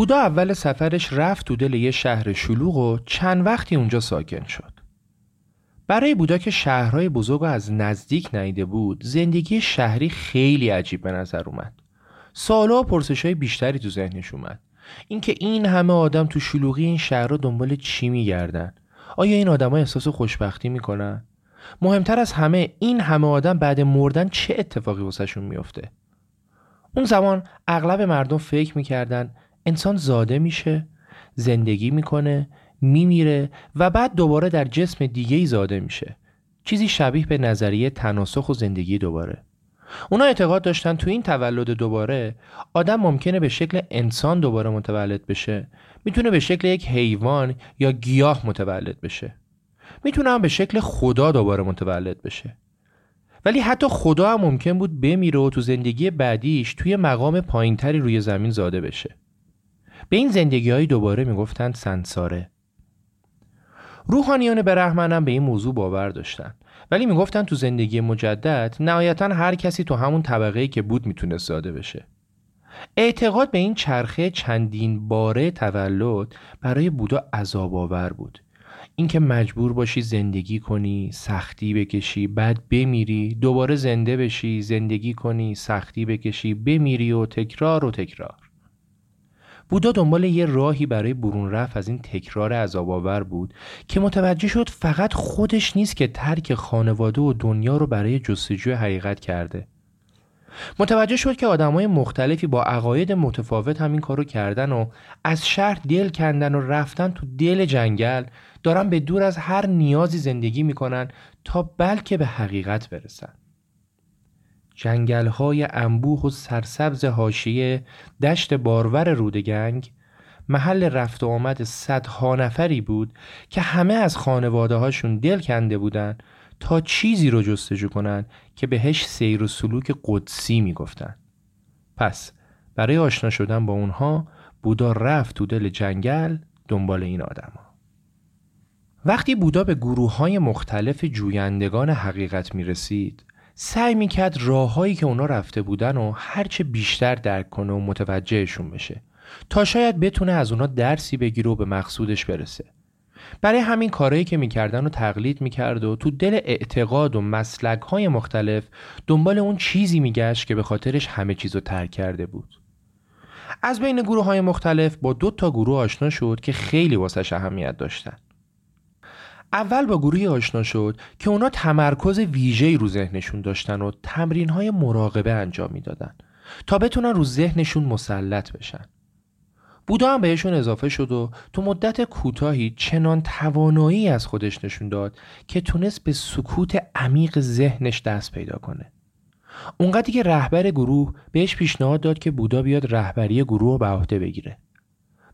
بودا 0.00 0.16
اول 0.16 0.52
سفرش 0.52 1.12
رفت 1.12 1.46
تو 1.46 1.56
دل 1.56 1.74
یه 1.74 1.90
شهر 1.90 2.32
شلوغ 2.32 2.76
و 2.76 2.98
چند 3.06 3.46
وقتی 3.46 3.76
اونجا 3.76 4.00
ساکن 4.00 4.44
شد. 4.44 4.72
برای 5.86 6.14
بودا 6.14 6.38
که 6.38 6.50
شهرهای 6.50 7.08
بزرگ 7.08 7.42
از 7.42 7.72
نزدیک 7.72 8.34
نیده 8.34 8.64
بود 8.64 9.04
زندگی 9.04 9.60
شهری 9.60 10.08
خیلی 10.08 10.68
عجیب 10.68 11.02
به 11.02 11.12
نظر 11.12 11.42
اومد. 11.46 11.72
سالها 12.32 12.82
پرسش 12.82 13.24
های 13.24 13.34
بیشتری 13.34 13.78
تو 13.78 13.88
ذهنش 13.90 14.34
اومد. 14.34 14.60
اینکه 15.08 15.34
این 15.40 15.66
همه 15.66 15.92
آدم 15.92 16.26
تو 16.26 16.40
شلوغی 16.40 16.84
این 16.84 16.98
شهرها 16.98 17.36
دنبال 17.36 17.76
چی 17.76 18.08
میگردن؟ 18.08 18.74
آیا 19.16 19.36
این 19.36 19.48
آدما 19.48 19.76
احساس 19.76 20.08
خوشبختی 20.08 20.68
می‌کنن؟ 20.68 21.24
مهمتر 21.82 22.18
از 22.18 22.32
همه 22.32 22.72
این 22.78 23.00
همه 23.00 23.26
آدم 23.26 23.58
بعد 23.58 23.80
مردن 23.80 24.28
چه 24.28 24.56
اتفاقی 24.58 25.02
واسهشون 25.02 25.44
میافته؟ 25.44 25.90
اون 26.96 27.04
زمان 27.04 27.42
اغلب 27.68 28.00
مردم 28.00 28.38
فکر 28.38 28.78
می‌کردن 28.78 29.30
انسان 29.66 29.96
زاده 29.96 30.38
میشه 30.38 30.86
زندگی 31.34 31.90
می‌کنه 31.90 32.48
میمیره 32.80 33.50
و 33.76 33.90
بعد 33.90 34.14
دوباره 34.14 34.48
در 34.48 34.64
جسم 34.64 35.06
دیگه 35.06 35.36
ای 35.36 35.46
زاده 35.46 35.80
میشه. 35.80 36.16
چیزی 36.64 36.88
شبیه 36.88 37.26
به 37.26 37.38
نظریه 37.38 37.90
تناسخ 37.90 38.48
و 38.48 38.54
زندگی 38.54 38.98
دوباره. 38.98 39.42
اونا 40.10 40.24
اعتقاد 40.24 40.62
داشتن 40.62 40.96
تو 40.96 41.10
این 41.10 41.22
تولد 41.22 41.70
دوباره 41.70 42.34
آدم 42.72 42.96
ممکنه 42.96 43.40
به 43.40 43.48
شکل 43.48 43.80
انسان 43.90 44.40
دوباره 44.40 44.70
متولد 44.70 45.26
بشه. 45.26 45.68
می‌تونه 46.04 46.30
به 46.30 46.40
شکل 46.40 46.68
یک 46.68 46.88
حیوان 46.88 47.54
یا 47.78 47.92
گیاه 47.92 48.46
متولد 48.46 49.00
بشه. 49.00 49.34
می‌تونه 50.04 50.30
هم 50.30 50.42
به 50.42 50.48
شکل 50.48 50.80
خدا 50.80 51.32
دوباره 51.32 51.62
متولد 51.62 52.22
بشه. 52.22 52.56
ولی 53.44 53.60
حتی 53.60 53.86
خدا 53.90 54.32
هم 54.32 54.40
ممکن 54.40 54.78
بود 54.78 55.00
بمیره 55.00 55.38
و 55.40 55.50
تو 55.50 55.60
زندگی 55.60 56.10
بعدیش 56.10 56.74
توی 56.74 56.96
مقام 56.96 57.40
پایینتری 57.40 57.98
روی 57.98 58.20
زمین 58.20 58.50
زاده 58.50 58.80
بشه. 58.80 59.16
به 60.10 60.16
این 60.16 60.28
زندگی 60.28 60.70
های 60.70 60.86
دوباره 60.86 61.24
می‌گفتند 61.24 61.74
سنساره. 61.74 62.50
روحانیان 64.06 64.62
برهمنم 64.62 65.24
به 65.24 65.30
این 65.30 65.42
موضوع 65.42 65.74
باور 65.74 66.08
داشتن 66.08 66.54
ولی 66.90 67.06
می‌گفتن 67.06 67.42
تو 67.42 67.54
زندگی 67.54 68.00
مجدد 68.00 68.76
نهایتا 68.80 69.28
هر 69.28 69.54
کسی 69.54 69.84
تو 69.84 69.94
همون 69.94 70.22
طبقه 70.22 70.68
که 70.68 70.82
بود 70.82 71.06
می‌تونه 71.06 71.36
زاده 71.36 71.72
بشه. 71.72 72.06
اعتقاد 72.96 73.50
به 73.50 73.58
این 73.58 73.74
چرخه 73.74 74.30
چندین 74.30 75.08
باره 75.08 75.50
تولد 75.50 76.34
برای 76.60 76.90
بودا 76.90 77.28
عذاب 77.32 77.74
آور 77.74 78.12
بود. 78.12 78.42
اینکه 78.96 79.20
مجبور 79.20 79.72
باشی 79.72 80.02
زندگی 80.02 80.58
کنی 80.58 81.10
سختی 81.12 81.74
بکشی 81.74 82.26
بعد 82.26 82.68
بمیری 82.70 83.34
دوباره 83.34 83.76
زنده 83.76 84.16
بشی 84.16 84.62
زندگی 84.62 85.14
کنی 85.14 85.54
سختی 85.54 86.04
بکشی 86.04 86.54
بمیری 86.54 87.12
و 87.12 87.26
تکرار 87.26 87.84
و 87.84 87.90
تکرار. 87.90 88.49
بودا 89.70 89.92
دنبال 89.92 90.24
یه 90.24 90.46
راهی 90.46 90.86
برای 90.86 91.14
برون 91.14 91.50
رفت 91.50 91.76
از 91.76 91.88
این 91.88 91.98
تکرار 91.98 92.52
عذاب 92.52 93.24
بود 93.24 93.54
که 93.88 94.00
متوجه 94.00 94.48
شد 94.48 94.68
فقط 94.68 95.12
خودش 95.12 95.76
نیست 95.76 95.96
که 95.96 96.06
ترک 96.06 96.54
خانواده 96.54 97.20
و 97.20 97.32
دنیا 97.32 97.76
رو 97.76 97.86
برای 97.86 98.18
جستجوی 98.18 98.72
حقیقت 98.72 99.20
کرده. 99.20 99.66
متوجه 100.78 101.16
شد 101.16 101.36
که 101.36 101.46
آدمای 101.46 101.86
مختلفی 101.86 102.46
با 102.46 102.62
عقاید 102.62 103.12
متفاوت 103.12 103.80
همین 103.80 104.00
کارو 104.00 104.24
کردن 104.24 104.72
و 104.72 104.86
از 105.24 105.46
شهر 105.46 105.80
دل 105.88 106.08
کندن 106.08 106.54
و 106.54 106.60
رفتن 106.60 107.08
تو 107.08 107.26
دل 107.38 107.64
جنگل 107.64 108.24
دارن 108.62 108.90
به 108.90 109.00
دور 109.00 109.22
از 109.22 109.36
هر 109.36 109.66
نیازی 109.66 110.18
زندگی 110.18 110.62
می‌کنن 110.62 111.08
تا 111.44 111.62
بلکه 111.62 112.16
به 112.16 112.26
حقیقت 112.26 112.90
برسن. 112.90 113.32
جنگلهای 114.80 115.66
انبوه 115.70 116.22
و 116.22 116.30
سرسبز 116.30 117.04
حاشیه 117.04 117.82
دشت 118.22 118.54
بارور 118.54 119.14
رودگنگ 119.14 119.92
محل 120.48 120.84
رفت 120.84 121.22
و 121.22 121.28
آمد 121.28 121.62
صدها 121.62 122.36
نفری 122.36 122.80
بود 122.80 123.12
که 123.50 123.60
همه 123.60 123.94
از 123.94 124.16
خانواده 124.16 124.74
هاشون 124.74 125.18
دل 125.18 125.40
کنده 125.40 125.78
بودن 125.78 126.18
تا 126.60 126.80
چیزی 126.80 127.30
رو 127.30 127.42
جستجو 127.42 127.88
کنن 127.88 128.24
که 128.56 128.66
بهش 128.66 129.06
سیر 129.06 129.42
و 129.42 129.46
سلوک 129.46 129.94
قدسی 130.04 130.60
می‌گفتن. 130.60 131.14
پس 131.96 132.32
برای 132.74 132.98
آشنا 132.98 133.30
شدن 133.30 133.66
با 133.66 133.72
اونها 133.72 134.28
بودا 134.62 134.92
رفت 134.92 135.36
تو 135.36 135.46
دل 135.46 135.68
جنگل 135.68 136.38
دنبال 136.68 137.02
این 137.02 137.22
آدما 137.22 137.74
وقتی 139.04 139.34
بودا 139.34 139.64
به 139.64 139.74
گروه 139.74 140.16
های 140.16 140.38
مختلف 140.38 141.04
جویندگان 141.04 141.90
حقیقت 141.90 142.54
می 142.54 142.64
رسید 142.64 143.24
سعی 143.54 143.94
می‌کرد 143.94 144.36
راههایی 144.40 144.94
که 144.94 145.06
اونا 145.06 145.26
رفته 145.26 145.62
بودن 145.62 145.96
و 145.96 146.12
هرچه 146.16 146.64
بیشتر 146.64 147.14
درک 147.14 147.50
کنه 147.50 147.72
و 147.72 147.80
متوجهشون 147.80 148.70
بشه. 148.70 149.02
تا 149.50 149.64
شاید 149.64 150.00
بتونه 150.00 150.32
از 150.32 150.52
اونا 150.52 150.66
درسی 150.66 151.16
بگیره 151.16 151.50
و 151.50 151.54
به 151.54 151.64
مقصودش 151.64 152.24
برسه. 152.24 152.64
برای 153.40 153.60
همین 153.60 153.90
کارهایی 153.90 154.24
که 154.24 154.36
می‌کردن 154.36 154.84
رو 154.84 154.88
تقلید 154.88 155.40
می‌کرد 155.40 155.84
و 155.84 155.96
تو 155.96 156.10
دل 156.10 156.34
اعتقاد 156.44 157.16
و 157.16 157.20
مسلک 157.20 157.80
های 157.80 158.08
مختلف 158.08 158.68
دنبال 159.06 159.38
اون 159.38 159.56
چیزی 159.56 160.00
میگشت 160.00 160.46
که 160.46 160.54
به 160.54 160.62
خاطرش 160.62 161.06
همه 161.06 161.34
چیز 161.34 161.54
رو 161.54 161.60
ترک 161.60 161.90
کرده 161.90 162.26
بود. 162.26 162.60
از 163.62 163.80
بین 163.80 164.02
گروه 164.02 164.24
های 164.24 164.40
مختلف 164.40 164.96
با 164.96 165.12
دو 165.12 165.30
تا 165.30 165.50
گروه 165.50 165.78
آشنا 165.78 166.10
شد 166.10 166.38
که 166.42 166.52
خیلی 166.52 166.96
واسش 166.96 167.32
اهمیت 167.32 167.76
داشتن. 167.76 168.16
اول 169.52 169.86
با 169.86 169.98
گروهی 169.98 170.26
آشنا 170.26 170.62
شد 170.62 170.96
که 171.18 171.30
اونا 171.30 171.48
تمرکز 171.48 172.18
ویژه‌ای 172.18 172.76
رو 172.76 172.88
ذهنشون 172.88 173.40
داشتن 173.40 173.82
و 173.82 173.90
تمرین 174.02 174.48
های 174.48 174.70
مراقبه 174.70 175.32
انجام 175.32 175.70
می‌دادن 175.72 176.14
تا 176.66 176.78
بتونن 176.78 177.14
رو 177.14 177.24
ذهنشون 177.24 177.84
مسلط 177.84 178.52
بشن. 178.52 178.84
بودا 179.86 180.14
هم 180.14 180.20
بهشون 180.20 180.54
اضافه 180.54 180.88
شد 180.88 181.12
و 181.12 181.30
تو 181.52 181.62
مدت 181.62 182.04
کوتاهی 182.04 182.74
چنان 182.76 183.22
توانایی 183.22 184.08
از 184.08 184.26
خودش 184.26 184.64
نشون 184.64 184.88
داد 184.88 185.18
که 185.48 185.60
تونست 185.60 186.04
به 186.04 186.12
سکوت 186.12 186.82
عمیق 186.94 187.40
ذهنش 187.40 188.02
دست 188.02 188.32
پیدا 188.32 188.58
کنه. 188.58 188.92
اونقدری 189.78 190.12
که 190.12 190.22
رهبر 190.22 190.70
گروه 190.70 191.14
بهش 191.32 191.56
پیشنهاد 191.56 192.00
داد 192.00 192.18
که 192.18 192.30
بودا 192.30 192.62
بیاد 192.62 192.94
رهبری 192.94 193.44
گروه 193.44 193.72
رو 193.72 193.78
به 193.78 193.86
عهده 193.86 194.18
بگیره. 194.18 194.58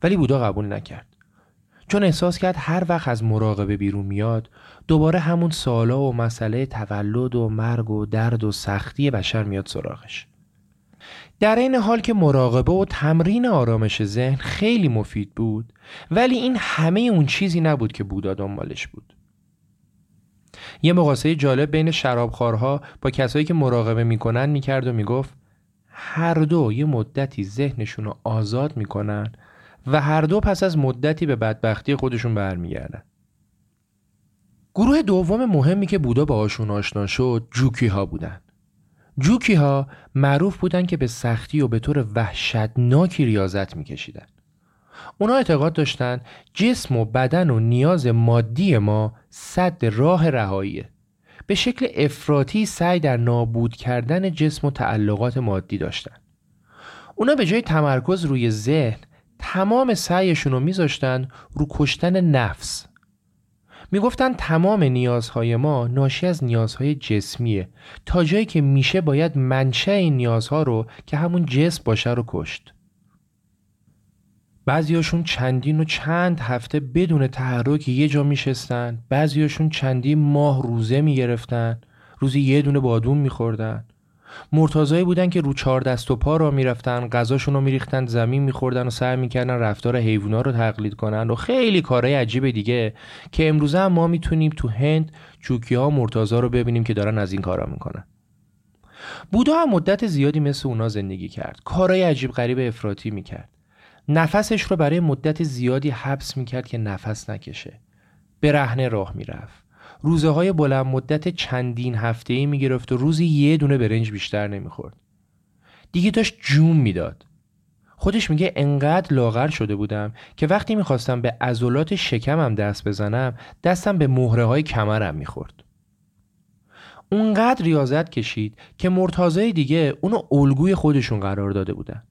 ولی 0.03 0.17
بودا 0.17 0.41
قبول 0.41 0.73
نکرد. 0.73 1.16
چون 1.89 2.03
احساس 2.03 2.39
کرد 2.39 2.55
هر 2.59 2.85
وقت 2.89 3.09
از 3.09 3.25
مراقبه 3.25 3.77
بیرون 3.77 4.07
میاد 4.07 4.51
دوباره 4.89 5.19
همون 5.19 5.51
سالا 5.51 6.01
و 6.01 6.13
مسئله 6.13 6.67
تولد 6.67 7.35
و 7.35 7.49
مرگ 7.49 7.91
و 7.91 8.07
درد 8.07 8.45
و 8.45 8.53
سختی 8.53 9.11
بشر 9.11 9.45
میاد 9.45 9.67
سراغش. 9.67 10.27
در 11.41 11.57
این 11.57 11.75
حال 11.75 12.01
که 12.01 12.15
مراقبه 12.15 12.73
و 12.73 12.85
تمرین 12.85 13.47
آرامش 13.47 14.05
ذهن 14.05 14.37
خیلی 14.37 14.89
مفید 14.89 15.35
بود 15.35 15.73
ولی 16.11 16.37
این 16.37 16.57
همه 16.61 17.01
اون 17.01 17.27
چیزی 17.27 17.61
نبود 17.61 17.93
که 17.93 18.05
بودا 18.05 18.35
دنبالش 18.35 18.87
بود. 18.87 19.17
یه 20.83 20.93
مقاسه 20.93 21.35
جالب 21.35 21.71
بین 21.71 21.91
شرابخوارها 21.91 22.81
با 23.03 23.11
کسایی 23.11 23.45
که 23.45 23.55
مراقبه 23.55 24.05
می‌کنن 24.05 24.49
می‌کرد 24.49 24.87
و 24.87 24.93
می‌گفت 24.93 25.35
هر 25.87 26.35
دو 26.35 26.73
یه 26.73 26.85
مدتی 26.85 27.45
ذهنشون 27.45 28.05
رو 28.05 28.17
آزاد 28.25 28.77
می‌کنن 28.77 29.33
و 29.87 30.01
هر 30.01 30.21
دو 30.21 30.41
پس 30.41 30.63
از 30.63 30.79
مدتی 30.79 31.27
به 31.27 31.37
بدبختی 31.37 31.97
خودشون 31.97 32.35
برمیگردن. 32.35 33.03
گروه 34.75 35.03
دوم 35.03 35.45
مهمی 35.45 35.87
که 35.87 35.99
بودا 35.99 36.25
باهاشون 36.25 36.71
آشنا 36.71 37.07
شد 37.07 37.49
جوکی 37.51 37.87
ها 37.87 38.07
بودن. 38.07 38.41
جوکی 39.19 39.55
ها 39.55 39.87
معروف 40.15 40.57
بودن 40.57 40.87
که 40.87 40.97
به 40.97 41.07
سختی 41.07 41.61
و 41.61 41.69
به 41.69 41.79
طور 41.79 42.07
وحشتناکی 42.15 43.25
ریاضت 43.25 43.77
میکشیدن. 43.77 44.27
اونا 45.19 45.35
اعتقاد 45.35 45.73
داشتن 45.73 46.21
جسم 46.55 46.97
و 46.97 47.05
بدن 47.05 47.51
و 47.51 47.61
نیاز 47.61 48.07
مادی 48.07 48.79
ما 48.79 49.15
صد 49.31 49.85
راه 49.85 50.31
رهاییه. 50.31 50.89
به 51.47 51.55
شکل 51.55 51.87
افراطی 51.95 52.67
سعی 52.67 53.01
در 53.01 53.17
نابود 53.17 53.77
کردن 53.77 54.31
جسم 54.31 54.67
و 54.67 54.71
تعلقات 54.71 55.37
مادی 55.39 55.79
داشتن. 55.79 56.17
اونا 57.15 57.35
به 57.35 57.47
جای 57.47 57.63
تمرکز 57.63 58.25
روی 58.25 58.51
ذهن 58.51 58.99
تمام 59.39 59.95
سعیشون 59.95 60.53
رو 60.53 60.61
میذاشتن 60.61 61.29
رو 61.53 61.67
کشتن 61.71 62.21
نفس. 62.21 62.87
می‌گفتن 63.93 64.33
تمام 64.33 64.83
نیازهای 64.83 65.57
ما 65.57 65.87
ناشی 65.87 66.27
از 66.27 66.45
نیازهای 66.45 66.95
جسمیه. 66.95 67.69
تا 68.07 68.25
جایی 68.25 68.45
که 68.45 68.61
میشه 68.61 69.01
باید 69.01 69.39
منشه 69.39 69.93
این 69.93 70.17
نیازها 70.17 70.63
رو 70.63 70.87
که 71.07 71.17
همون 71.17 71.47
جسم 71.47 71.83
باشه 71.85 72.11
رو 72.11 72.25
کشت. 72.27 72.73
بعضیاشون 74.65 75.25
چندین 75.25 75.81
و 75.81 75.85
چند 75.85 76.41
هفته 76.41 76.81
بدون 76.81 77.27
تحرک 77.27 77.89
یه 77.89 78.09
جا 78.09 78.23
میشستن. 78.23 78.99
بعضیاشون 79.09 79.69
چندین 79.69 80.19
ماه 80.19 80.63
روزه 80.63 81.01
می‌گرفتن. 81.01 81.81
روزی 82.19 82.41
یه 82.41 82.63
دونه 82.63 82.81
بادون 82.81 83.19
میخوردن. 83.19 83.85
مرتازایی 84.53 85.05
بودن 85.05 85.31
که 85.31 85.41
رو 85.41 85.55
چهار 85.55 85.81
دست 85.81 86.11
و 86.11 86.17
پا 86.17 86.37
را 86.37 86.51
می‌رفتن 86.51 87.09
غذاشون 87.09 87.55
رو 87.55 87.61
میریختن 87.61 88.07
زمین 88.07 88.43
میخوردن 88.43 88.87
و 88.87 88.91
سعی 88.91 89.17
می‌کردن 89.17 89.55
رفتار 89.55 89.97
حیوونا 89.97 90.41
رو 90.41 90.53
تقلید 90.53 90.95
کنن 90.95 91.31
و 91.31 91.35
خیلی 91.35 91.83
کارهای 91.83 92.15
عجیب 92.15 92.51
دیگه 92.51 92.95
که 93.33 93.49
امروزه 93.49 93.79
هم 93.79 93.93
ما 93.93 94.07
می‌تونیم 94.07 94.53
تو 94.57 94.69
هند 94.69 95.13
چوکی 95.41 95.75
ها 95.75 95.91
مرتازا 95.91 96.41
رو 96.41 96.49
ببینیم 96.49 96.85
که 96.85 96.95
دارن 96.95 97.19
از 97.19 97.33
این 97.33 97.43
کارا 97.43 97.67
می‌کنن. 97.67 98.05
بودا 99.33 99.59
هم 99.59 99.71
مدت 99.71 100.07
زیادی 100.07 100.41
مثل 100.41 100.69
اونا 100.69 100.89
زندگی 100.89 101.29
کرد. 101.29 101.61
کارهای 101.65 102.03
عجیب 102.03 102.31
غریب 102.31 102.59
افراطی 102.59 103.11
می‌کرد. 103.11 103.49
نفسش 104.09 104.63
رو 104.63 104.77
برای 104.77 105.01
مدت 105.01 105.43
زیادی 105.43 105.91
حبس 105.91 106.37
می‌کرد 106.37 106.67
که 106.67 106.79
نفس 106.79 107.31
نکشه. 107.31 107.81
به 108.41 108.53
رهنه 108.53 108.89
راه 108.89 109.13
می‌رفت. 109.15 109.66
روزه 110.03 110.29
های 110.29 110.53
بلند 110.53 110.87
مدت 110.87 111.29
چندین 111.29 111.95
هفته 111.95 112.35
ای 112.35 112.47
می 112.47 112.59
گرفت 112.59 112.93
و 112.93 112.97
روزی 112.97 113.27
یه 113.27 113.57
دونه 113.57 113.79
برنج 113.79 114.11
بیشتر 114.11 114.49
نمی‌خورد. 114.49 114.97
دیگه 115.93 116.11
داشت 116.11 116.37
جون 116.41 116.77
می‌داد. 116.77 117.27
خودش 117.97 118.31
میگه 118.31 118.53
انقدر 118.57 119.15
لاغر 119.15 119.49
شده 119.49 119.77
بودم 119.77 120.13
که 120.37 120.47
وقتی 120.47 120.75
می‌خواستم 120.75 121.21
به 121.21 121.37
عضلات 121.41 121.95
شکمم 121.95 122.55
دست 122.55 122.89
بزنم 122.89 123.35
دستم 123.65 123.99
به 123.99 124.07
مهره 124.07 124.45
های 124.45 124.63
کمرم 124.63 125.15
می‌خورد. 125.15 125.63
اونقدر 127.13 127.65
ریاضت 127.65 128.11
کشید 128.11 128.59
که 128.79 128.89
مرتازای 128.89 129.53
دیگه 129.53 129.95
اونو 130.01 130.23
الگوی 130.33 130.75
خودشون 130.75 131.21
قرار 131.21 131.51
داده 131.51 131.73
بودن. 131.73 132.03